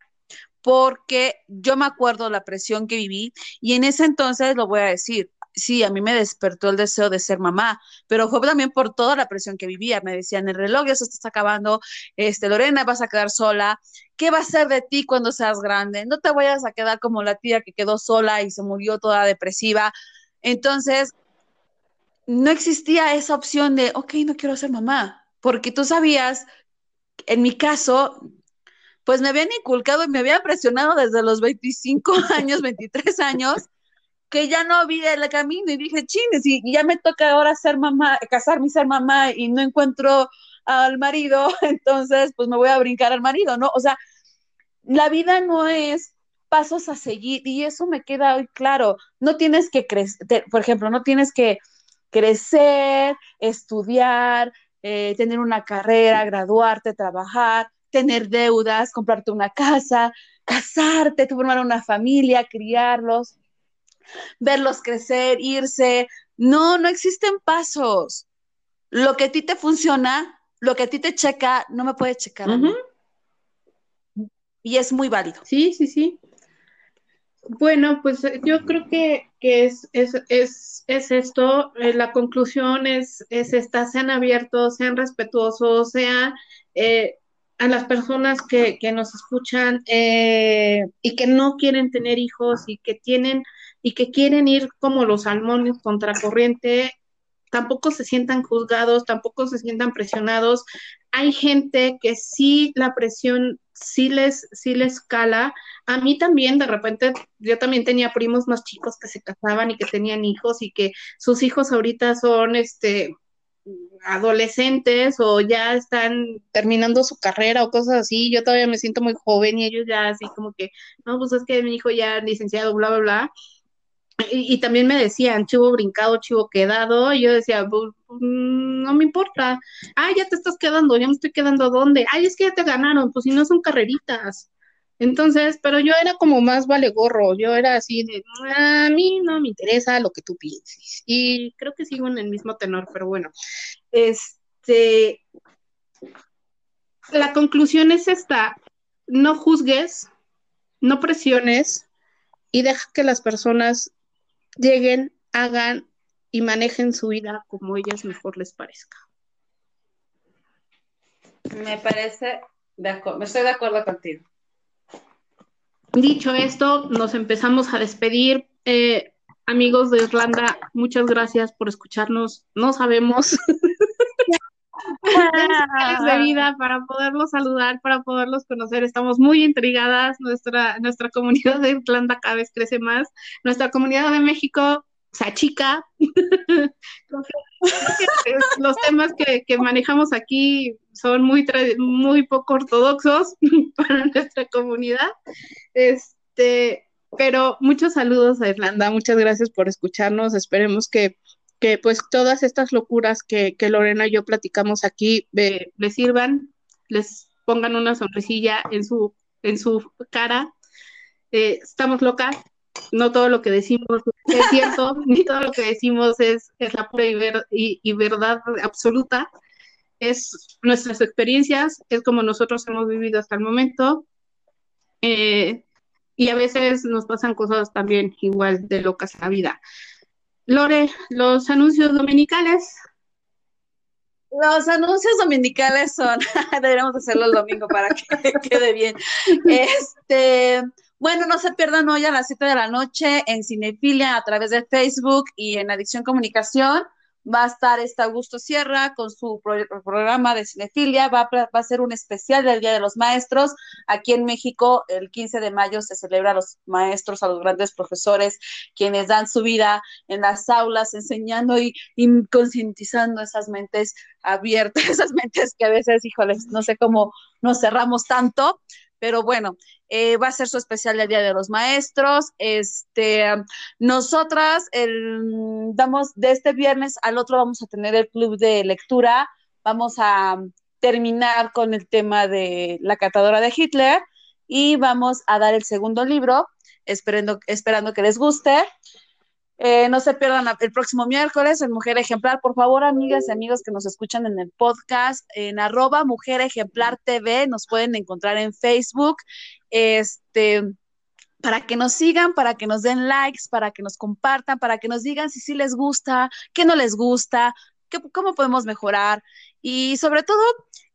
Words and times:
Porque 0.62 1.36
yo 1.46 1.76
me 1.76 1.84
acuerdo 1.84 2.28
la 2.30 2.44
presión 2.44 2.86
que 2.86 2.96
viví 2.96 3.32
y 3.60 3.74
en 3.74 3.84
ese 3.84 4.04
entonces 4.04 4.56
lo 4.56 4.66
voy 4.66 4.80
a 4.80 4.84
decir, 4.84 5.30
sí, 5.56 5.82
a 5.82 5.90
mí 5.90 6.00
me 6.00 6.14
despertó 6.14 6.68
el 6.68 6.76
deseo 6.76 7.10
de 7.10 7.18
ser 7.18 7.38
mamá, 7.38 7.80
pero 8.06 8.28
fue 8.28 8.40
también 8.42 8.70
por 8.70 8.94
toda 8.94 9.16
la 9.16 9.26
presión 9.26 9.56
que 9.56 9.66
vivía. 9.66 10.00
Me 10.04 10.14
decían, 10.14 10.48
el 10.48 10.54
reloj 10.54 10.86
ya 10.86 10.94
se 10.94 11.04
está 11.04 11.28
acabando, 11.28 11.80
este, 12.16 12.48
Lorena, 12.48 12.84
vas 12.84 13.00
a 13.02 13.08
quedar 13.08 13.30
sola. 13.30 13.80
¿Qué 14.16 14.30
va 14.30 14.38
a 14.38 14.44
ser 14.44 14.68
de 14.68 14.82
ti 14.82 15.04
cuando 15.04 15.32
seas 15.32 15.60
grande? 15.60 16.06
No 16.06 16.18
te 16.18 16.30
vayas 16.30 16.64
a 16.64 16.72
quedar 16.72 17.00
como 17.00 17.22
la 17.22 17.34
tía 17.36 17.62
que 17.62 17.72
quedó 17.72 17.98
sola 17.98 18.42
y 18.42 18.50
se 18.50 18.62
murió 18.62 18.98
toda 18.98 19.24
depresiva. 19.24 19.92
Entonces, 20.42 21.12
no 22.26 22.50
existía 22.50 23.14
esa 23.14 23.34
opción 23.34 23.76
de, 23.76 23.92
ok, 23.94 24.14
no 24.26 24.36
quiero 24.36 24.56
ser 24.56 24.70
mamá, 24.70 25.24
porque 25.40 25.72
tú 25.72 25.84
sabías, 25.84 26.46
en 27.26 27.42
mi 27.42 27.56
caso, 27.56 28.20
pues 29.04 29.20
me 29.20 29.28
habían 29.28 29.48
inculcado 29.58 30.04
y 30.04 30.08
me 30.08 30.18
habían 30.18 30.42
presionado 30.42 30.94
desde 30.96 31.22
los 31.22 31.40
25 31.40 32.12
años, 32.36 32.62
23 32.62 33.20
años, 33.20 33.68
que 34.28 34.48
ya 34.48 34.64
no 34.64 34.86
vi 34.86 35.04
el 35.04 35.28
camino 35.28 35.70
y 35.72 35.76
dije, 35.76 36.06
chines, 36.06 36.44
y, 36.44 36.60
ya 36.72 36.82
me 36.84 36.96
toca 36.96 37.30
ahora 37.30 37.54
ser 37.54 37.78
mamá, 37.78 38.18
casarme 38.30 38.66
y 38.66 38.70
ser 38.70 38.86
mamá 38.86 39.30
y 39.32 39.48
no 39.48 39.62
encuentro 39.62 40.28
al 40.64 40.98
marido, 40.98 41.48
entonces 41.62 42.32
pues 42.36 42.48
me 42.48 42.56
voy 42.56 42.68
a 42.68 42.78
brincar 42.78 43.12
al 43.12 43.20
marido, 43.20 43.56
¿no? 43.56 43.70
O 43.74 43.80
sea, 43.80 43.96
la 44.82 45.08
vida 45.08 45.40
no 45.40 45.66
es 45.66 46.14
pasos 46.48 46.88
a 46.88 46.94
seguir 46.96 47.46
y 47.46 47.64
eso 47.64 47.86
me 47.86 48.02
queda 48.02 48.36
hoy 48.36 48.48
claro. 48.48 48.96
No 49.20 49.36
tienes 49.36 49.70
que 49.70 49.86
crecer, 49.86 50.44
por 50.50 50.60
ejemplo, 50.60 50.90
no 50.90 51.02
tienes 51.02 51.32
que 51.32 51.58
crecer, 52.10 53.16
estudiar, 53.40 54.52
eh, 54.82 55.14
tener 55.16 55.38
una 55.40 55.64
carrera, 55.64 56.24
graduarte, 56.24 56.94
trabajar, 56.94 57.68
tener 57.90 58.28
deudas, 58.28 58.92
comprarte 58.92 59.32
una 59.32 59.50
casa, 59.50 60.12
casarte, 60.44 61.26
formar 61.28 61.60
una 61.60 61.82
familia, 61.82 62.46
criarlos 62.48 63.36
verlos 64.40 64.82
crecer, 64.82 65.38
irse. 65.40 66.08
No, 66.36 66.78
no 66.78 66.88
existen 66.88 67.38
pasos. 67.44 68.26
Lo 68.90 69.16
que 69.16 69.24
a 69.24 69.32
ti 69.32 69.42
te 69.42 69.56
funciona, 69.56 70.40
lo 70.60 70.74
que 70.76 70.84
a 70.84 70.86
ti 70.86 70.98
te 70.98 71.14
checa, 71.14 71.66
no 71.68 71.84
me 71.84 71.94
puede 71.94 72.16
checar. 72.16 72.48
Y 74.62 74.76
es 74.76 74.92
muy 74.92 75.08
válido. 75.08 75.40
Sí, 75.44 75.72
sí, 75.72 75.86
sí. 75.86 76.18
Bueno, 77.48 78.00
pues 78.02 78.24
eh, 78.24 78.40
yo 78.44 78.64
creo 78.64 78.86
que, 78.88 79.30
es, 79.40 79.88
es, 79.92 80.84
esto, 80.86 81.72
eh, 81.76 81.92
la 81.94 82.10
conclusión 82.12 82.86
es, 82.86 83.24
es 83.30 83.52
esta, 83.52 83.86
sean 83.86 84.10
abiertos, 84.10 84.76
sean 84.76 84.96
respetuosos, 84.96 85.90
sean 85.92 86.34
eh, 86.74 87.16
a 87.58 87.68
las 87.68 87.84
personas 87.84 88.42
que, 88.42 88.78
que 88.78 88.92
nos 88.92 89.14
escuchan 89.14 89.82
y 89.86 91.16
que 91.16 91.26
no 91.26 91.56
quieren 91.56 91.90
tener 91.90 92.18
hijos 92.18 92.64
y 92.66 92.78
que 92.78 92.94
tienen 92.94 93.44
y 93.86 93.94
que 93.94 94.10
quieren 94.10 94.48
ir 94.48 94.68
como 94.80 95.04
los 95.04 95.22
salmones 95.22 95.78
contracorriente, 95.80 96.92
tampoco 97.52 97.92
se 97.92 98.02
sientan 98.02 98.42
juzgados, 98.42 99.04
tampoco 99.04 99.46
se 99.46 99.58
sientan 99.58 99.92
presionados. 99.92 100.64
Hay 101.12 101.30
gente 101.30 101.96
que 102.02 102.16
sí 102.16 102.72
la 102.74 102.96
presión 102.96 103.60
sí 103.74 104.08
les, 104.08 104.48
sí 104.50 104.74
les 104.74 105.00
cala. 105.00 105.54
A 105.86 106.00
mí 106.00 106.18
también, 106.18 106.58
de 106.58 106.66
repente, 106.66 107.12
yo 107.38 107.58
también 107.60 107.84
tenía 107.84 108.12
primos 108.12 108.48
más 108.48 108.64
chicos 108.64 108.96
que 109.00 109.06
se 109.06 109.22
casaban 109.22 109.70
y 109.70 109.76
que 109.76 109.86
tenían 109.86 110.24
hijos 110.24 110.62
y 110.62 110.72
que 110.72 110.90
sus 111.16 111.44
hijos 111.44 111.70
ahorita 111.70 112.16
son, 112.16 112.56
este, 112.56 113.14
adolescentes 114.04 115.16
o 115.20 115.40
ya 115.40 115.74
están 115.74 116.42
terminando 116.52 117.04
su 117.04 117.16
carrera 117.18 117.62
o 117.64 117.70
cosas 117.70 117.94
así, 118.00 118.32
yo 118.32 118.42
todavía 118.42 118.66
me 118.66 118.78
siento 118.78 119.00
muy 119.00 119.14
joven 119.14 119.58
y 119.58 119.66
ellos 119.66 119.86
ya 119.88 120.08
así 120.08 120.26
como 120.34 120.52
que, 120.54 120.70
no, 121.04 121.18
pues 121.18 121.32
es 121.32 121.44
que 121.46 121.62
mi 121.62 121.76
hijo 121.76 121.90
ya 121.90 122.20
licenciado, 122.20 122.74
bla, 122.74 122.88
bla, 122.88 122.98
bla, 122.98 123.32
y, 124.30 124.58
también 124.60 124.86
me 124.86 124.96
decían, 124.96 125.46
chivo 125.46 125.70
brincado, 125.72 126.18
chivo 126.18 126.48
quedado, 126.48 127.12
y 127.12 127.22
yo 127.22 127.32
decía, 127.32 127.66
no 128.20 128.94
me 128.94 129.04
importa, 129.04 129.60
ah, 129.94 130.10
ya 130.16 130.26
te 130.28 130.36
estás 130.36 130.56
quedando, 130.58 130.96
ya 130.96 131.06
me 131.06 131.12
estoy 131.12 131.32
quedando, 131.32 131.70
¿dónde? 131.70 132.06
Ay, 132.10 132.26
es 132.26 132.36
que 132.36 132.44
ya 132.44 132.54
te 132.54 132.64
ganaron, 132.64 133.12
pues 133.12 133.24
si 133.24 133.30
no 133.30 133.44
son 133.44 133.60
carreritas. 133.60 134.50
Entonces, 134.98 135.58
pero 135.62 135.78
yo 135.80 135.92
era 136.00 136.14
como 136.14 136.40
más 136.40 136.66
vale 136.66 136.88
gorro, 136.90 137.36
yo 137.36 137.54
era 137.54 137.76
así 137.76 138.04
de, 138.04 138.24
a 138.56 138.88
mí 138.88 139.20
no 139.22 139.40
me 139.40 139.48
interesa 139.48 140.00
lo 140.00 140.10
que 140.10 140.22
tú 140.22 140.36
pienses. 140.36 141.02
Y 141.04 141.52
creo 141.52 141.74
que 141.76 141.84
sigo 141.84 142.08
en 142.08 142.16
el 142.18 142.30
mismo 142.30 142.56
tenor, 142.56 142.88
pero 142.92 143.06
bueno, 143.06 143.30
este, 143.92 145.20
la 147.12 147.34
conclusión 147.34 147.92
es 147.92 148.08
esta, 148.08 148.56
no 149.06 149.36
juzgues, 149.36 150.08
no 150.80 151.00
presiones 151.00 151.86
y 152.50 152.62
deja 152.62 152.88
que 152.94 153.02
las 153.02 153.20
personas 153.20 153.92
lleguen, 154.56 155.12
hagan 155.32 155.86
y 156.30 156.42
manejen 156.42 156.92
su 156.92 157.08
vida 157.08 157.44
como 157.48 157.76
ellas 157.76 158.04
mejor 158.04 158.36
les 158.36 158.52
parezca. 158.52 158.98
Me 161.56 161.78
parece, 161.78 162.40
de 162.76 162.88
acuerdo, 162.88 163.22
estoy 163.22 163.42
de 163.42 163.50
acuerdo 163.50 163.84
contigo. 163.84 164.26
Dicho 165.92 166.34
esto, 166.34 166.88
nos 166.90 167.14
empezamos 167.14 167.72
a 167.72 167.78
despedir. 167.78 168.46
Eh, 168.64 169.14
amigos 169.46 169.90
de 169.90 170.02
Irlanda, 170.02 170.58
muchas 170.74 171.06
gracias 171.06 171.52
por 171.52 171.68
escucharnos. 171.68 172.44
No 172.54 172.72
sabemos 172.72 173.38
de 176.04 176.18
vida 176.18 176.54
para 176.58 176.84
poderlos 176.86 177.30
saludar, 177.30 177.80
para 177.82 178.02
poderlos 178.02 178.44
conocer. 178.46 178.84
Estamos 178.84 179.18
muy 179.18 179.44
intrigadas. 179.44 180.16
Nuestra, 180.20 180.78
nuestra 180.78 181.10
comunidad 181.10 181.60
de 181.60 181.70
Irlanda 181.70 182.18
cada 182.20 182.36
vez 182.36 182.50
crece 182.54 182.78
más. 182.78 183.08
Nuestra 183.44 183.70
comunidad 183.70 184.12
de 184.12 184.20
México 184.20 184.84
se 185.12 185.24
achica. 185.24 185.84
Los 188.58 188.76
temas 188.86 189.12
que, 189.16 189.44
que, 189.46 189.58
manejamos 189.58 190.12
aquí 190.12 190.76
son 190.92 191.22
muy, 191.22 191.46
muy 191.78 192.26
poco 192.26 192.54
ortodoxos 192.54 193.34
para 193.76 194.06
nuestra 194.06 194.46
comunidad. 194.46 195.10
Este, 195.74 196.84
pero 197.16 197.56
muchos 197.60 197.94
saludos 197.94 198.40
a 198.42 198.48
Irlanda. 198.48 198.90
Muchas 198.90 199.16
gracias 199.16 199.50
por 199.50 199.68
escucharnos. 199.68 200.34
Esperemos 200.34 200.88
que 200.88 201.16
que 201.58 201.78
pues 201.78 202.00
todas 202.10 202.42
estas 202.42 202.72
locuras 202.72 203.22
que, 203.22 203.56
Lorena 203.68 204.06
y 204.06 204.12
yo 204.12 204.24
platicamos 204.24 204.84
aquí 204.84 205.28
les 205.32 205.94
sirvan, 205.94 206.52
les 206.88 207.28
pongan 207.44 207.76
una 207.76 207.94
sonrisilla 207.94 208.62
en 208.70 208.84
su, 208.84 209.14
en 209.42 209.58
su 209.58 209.92
cara. 210.10 210.52
Eh, 211.32 211.58
estamos 211.62 212.02
locas, 212.02 212.36
no 212.92 213.12
todo 213.12 213.28
lo 213.28 213.42
que 213.42 213.50
decimos 213.50 214.02
es 214.26 214.46
cierto, 214.50 214.96
ni 215.06 215.24
todo 215.24 215.40
lo 215.40 215.50
que 215.50 215.62
decimos 215.62 216.18
es, 216.20 216.50
es 216.58 216.74
la 216.74 216.88
pura 216.88 217.04
y, 217.50 217.92
verdad 217.94 218.42
absoluta. 218.62 219.30
Es 219.98 220.58
nuestras 220.62 221.00
experiencias, 221.00 221.82
es 221.88 222.02
como 222.02 222.22
nosotros 222.22 222.66
hemos 222.68 222.86
vivido 222.86 223.18
hasta 223.18 223.36
el 223.36 223.40
momento. 223.40 224.06
Eh, 225.00 225.64
y 226.16 226.28
a 226.30 226.34
veces 226.34 226.84
nos 226.84 227.06
pasan 227.06 227.34
cosas 227.34 227.72
también 227.72 228.14
igual 228.20 228.68
de 228.68 228.82
locas 228.82 229.14
en 229.14 229.20
la 229.22 229.28
vida. 229.28 229.60
Lore, 230.46 230.90
los 231.10 231.50
anuncios 231.50 231.92
dominicales. 231.92 232.74
Los 234.30 234.68
anuncios 234.68 235.16
dominicales 235.18 235.94
son, 235.94 236.18
deberíamos 236.62 236.94
hacerlo 236.94 237.26
el 237.26 237.32
domingo 237.32 237.66
para 237.68 237.88
que 237.88 238.32
quede 238.48 238.72
bien. 238.72 238.96
Este, 239.44 240.62
bueno, 240.98 241.26
no 241.26 241.38
se 241.38 241.52
pierdan 241.54 241.88
hoy 241.88 242.04
a 242.04 242.12
las 242.12 242.28
7 242.28 242.44
de 242.44 242.54
la 242.54 242.68
noche 242.68 243.24
en 243.26 243.42
Cinefilia 243.42 244.16
a 244.16 244.22
través 244.22 244.50
de 244.50 244.64
Facebook 244.64 245.24
y 245.34 245.58
en 245.58 245.70
Adicción 245.70 246.04
Comunicación 246.04 246.82
va 247.32 247.44
a 247.44 247.46
estar 247.46 247.80
este 247.80 248.02
Augusto 248.02 248.38
Sierra 248.38 248.94
con 248.94 249.10
su 249.10 249.40
programa 249.84 250.34
de 250.34 250.44
cinefilia, 250.44 251.08
va 251.08 251.28
a, 251.52 251.62
ser 251.62 251.80
un 251.80 251.92
especial 251.92 252.44
del 252.44 252.60
Día 252.60 252.72
de 252.72 252.80
los 252.80 252.96
Maestros. 252.96 253.54
Aquí 253.86 254.12
en 254.12 254.24
México, 254.24 254.84
el 254.88 255.10
15 255.10 255.40
de 255.40 255.50
mayo 255.50 255.82
se 255.82 255.96
celebra 255.96 256.30
a 256.30 256.34
los 256.34 256.58
maestros, 256.66 257.22
a 257.22 257.28
los 257.28 257.40
grandes 257.40 257.74
profesores, 257.74 258.38
quienes 258.74 259.08
dan 259.08 259.26
su 259.28 259.42
vida 259.42 259.82
en 260.08 260.20
las 260.20 260.48
aulas, 260.48 260.94
enseñando 260.94 261.58
y, 261.58 261.74
y 261.96 262.26
concientizando 262.26 263.22
esas 263.22 263.48
mentes 263.48 263.94
abiertas, 264.22 264.84
esas 264.88 265.12
mentes 265.12 265.54
que 265.58 265.64
a 265.64 265.70
veces, 265.70 266.04
híjoles, 266.04 266.46
no 266.46 266.62
sé 266.62 266.76
cómo 266.76 267.12
nos 267.42 267.60
cerramos 267.60 268.04
tanto, 268.04 268.60
pero 268.98 269.22
bueno, 269.22 269.56
eh, 269.88 270.16
va 270.16 270.28
a 270.28 270.32
ser 270.32 270.48
su 270.48 270.58
especial 270.58 271.00
el 271.00 271.08
Día 271.08 271.20
de 271.20 271.34
los 271.34 271.50
Maestros. 271.50 272.32
Este, 272.38 273.24
nosotras 273.78 274.66
el, 274.72 275.72
damos 275.74 276.12
de 276.14 276.32
este 276.32 276.52
viernes 276.52 276.96
al 277.02 277.18
otro 277.18 277.36
vamos 277.36 277.62
a 277.62 277.66
tener 277.66 277.94
el 277.94 278.08
club 278.08 278.36
de 278.38 278.64
lectura. 278.64 279.28
Vamos 279.64 279.94
a 279.98 280.38
terminar 280.80 281.52
con 281.52 281.74
el 281.74 281.88
tema 281.88 282.28
de 282.28 282.78
la 282.80 282.96
catadora 282.96 283.40
de 283.40 283.52
Hitler 283.54 284.02
y 284.46 284.76
vamos 284.76 285.22
a 285.26 285.38
dar 285.38 285.54
el 285.54 285.64
segundo 285.64 286.04
libro, 286.04 286.46
esperando, 286.84 287.40
esperando 287.46 287.92
que 287.92 288.02
les 288.02 288.18
guste. 288.18 288.64
Eh, 289.58 289.88
no 289.88 290.00
se 290.00 290.14
pierdan 290.14 290.46
el 290.60 290.72
próximo 290.72 291.06
miércoles 291.06 291.62
en 291.62 291.70
Mujer 291.70 291.98
Ejemplar. 291.98 292.40
Por 292.40 292.54
favor, 292.54 292.84
amigas 292.84 293.24
y 293.28 293.32
amigos 293.32 293.62
que 293.62 293.72
nos 293.72 293.86
escuchan 293.86 294.26
en 294.26 294.38
el 294.38 294.50
podcast, 294.50 295.24
en 295.34 295.58
arroba 295.58 296.04
Mujer 296.04 296.40
Ejemplar 296.40 296.98
TV, 297.04 297.46
nos 297.46 297.66
pueden 297.66 297.94
encontrar 297.94 298.36
en 298.36 298.52
Facebook. 298.52 299.16
Este, 299.70 300.62
para 301.40 301.66
que 301.66 301.76
nos 301.76 301.92
sigan, 301.92 302.34
para 302.34 302.54
que 302.54 302.66
nos 302.66 302.82
den 302.82 303.08
likes, 303.08 303.44
para 303.50 303.70
que 303.70 303.82
nos 303.82 303.96
compartan, 303.96 304.58
para 304.58 304.78
que 304.78 304.88
nos 304.88 305.02
digan 305.02 305.30
si 305.30 305.40
sí 305.40 305.54
les 305.54 305.74
gusta, 305.74 306.30
qué 306.52 306.64
no 306.64 306.74
les 306.74 306.96
gusta, 306.96 307.54
qué, 307.88 308.00
cómo 308.12 308.34
podemos 308.34 308.64
mejorar 308.64 309.22
y 309.62 309.96
sobre 309.96 310.22
todo 310.22 310.42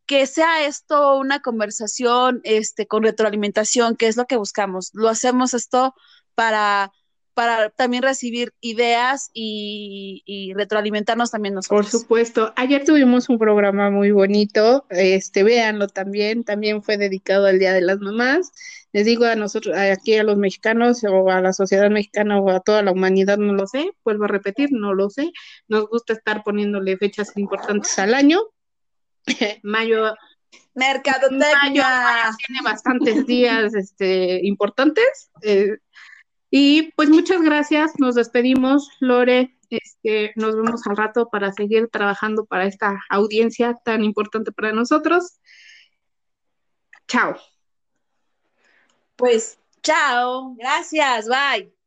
que 0.06 0.26
sea 0.28 0.66
esto 0.66 1.18
una 1.18 1.42
conversación 1.42 2.42
este, 2.44 2.86
con 2.86 3.04
retroalimentación, 3.04 3.96
que 3.96 4.08
es 4.08 4.18
lo 4.18 4.26
que 4.26 4.36
buscamos. 4.36 4.90
Lo 4.94 5.08
hacemos 5.08 5.54
esto 5.54 5.96
para 6.36 6.92
para 7.34 7.70
también 7.70 8.04
recibir 8.04 8.54
ideas 8.62 9.32
y, 9.34 10.54
retroalimentarnos 10.56 11.32
también 11.32 11.56
nosotros. 11.56 11.90
Por 11.90 12.02
supuesto. 12.02 12.54
Ayer 12.56 12.84
tuvimos 12.84 13.30
un 13.30 13.40
programa 13.40 13.90
muy 13.90 14.12
bonito, 14.12 14.86
este, 14.90 15.44
véanlo 15.44 15.88
también, 15.88 16.44
también 16.44 16.84
fue 16.84 16.98
dedicado 16.98 17.48
al 17.48 17.60
Día 17.60 17.74
de 17.74 17.82
las 17.82 18.00
Mamás. 18.00 18.52
Les 18.94 19.06
digo 19.06 19.26
a 19.26 19.36
nosotros, 19.36 19.78
aquí 19.78 20.18
a 20.18 20.24
los 20.24 20.38
mexicanos 20.38 21.04
o 21.04 21.30
a 21.30 21.40
la 21.42 21.54
sociedad 21.54 21.90
mexicana 21.90 22.40
o 22.40 22.50
a 22.50 22.60
toda 22.60 22.82
la 22.82 22.92
humanidad, 22.92 23.38
no 23.38 23.54
lo 23.54 23.66
sé, 23.66 23.92
vuelvo 24.04 24.26
a 24.26 24.28
repetir, 24.28 24.70
no 24.72 24.94
lo 24.94 25.10
sé. 25.10 25.32
Nos 25.68 25.88
gusta 25.88 26.14
estar 26.14 26.44
poniéndole 26.44 26.98
fechas 26.98 27.32
importantes 27.38 27.98
al 28.00 28.14
año. 28.14 28.42
mayo 29.64 30.14
Mercado 30.74 31.30
Mayo, 31.32 31.84
tiene 32.46 32.62
bastantes 32.64 33.26
días 33.26 33.74
este, 33.74 34.40
importantes. 34.44 35.30
Eh, 35.42 35.78
y 36.52 36.92
pues 36.92 37.10
muchas 37.10 37.42
gracias, 37.42 37.94
nos 37.98 38.16
despedimos, 38.16 38.92
Lore, 39.00 39.58
este, 39.70 40.34
nos 40.36 40.54
vemos 40.54 40.86
al 40.86 40.98
rato 40.98 41.30
para 41.30 41.54
seguir 41.54 41.88
trabajando 41.88 42.46
para 42.46 42.66
esta 42.66 43.00
audiencia 43.10 43.80
tan 43.86 44.04
importante 44.04 44.52
para 44.52 44.74
nosotros. 44.74 45.40
Chao. 47.08 47.36
Pues 49.16 49.58
chao, 49.82 50.56
gracias, 50.58 51.28
bye. 51.30 51.81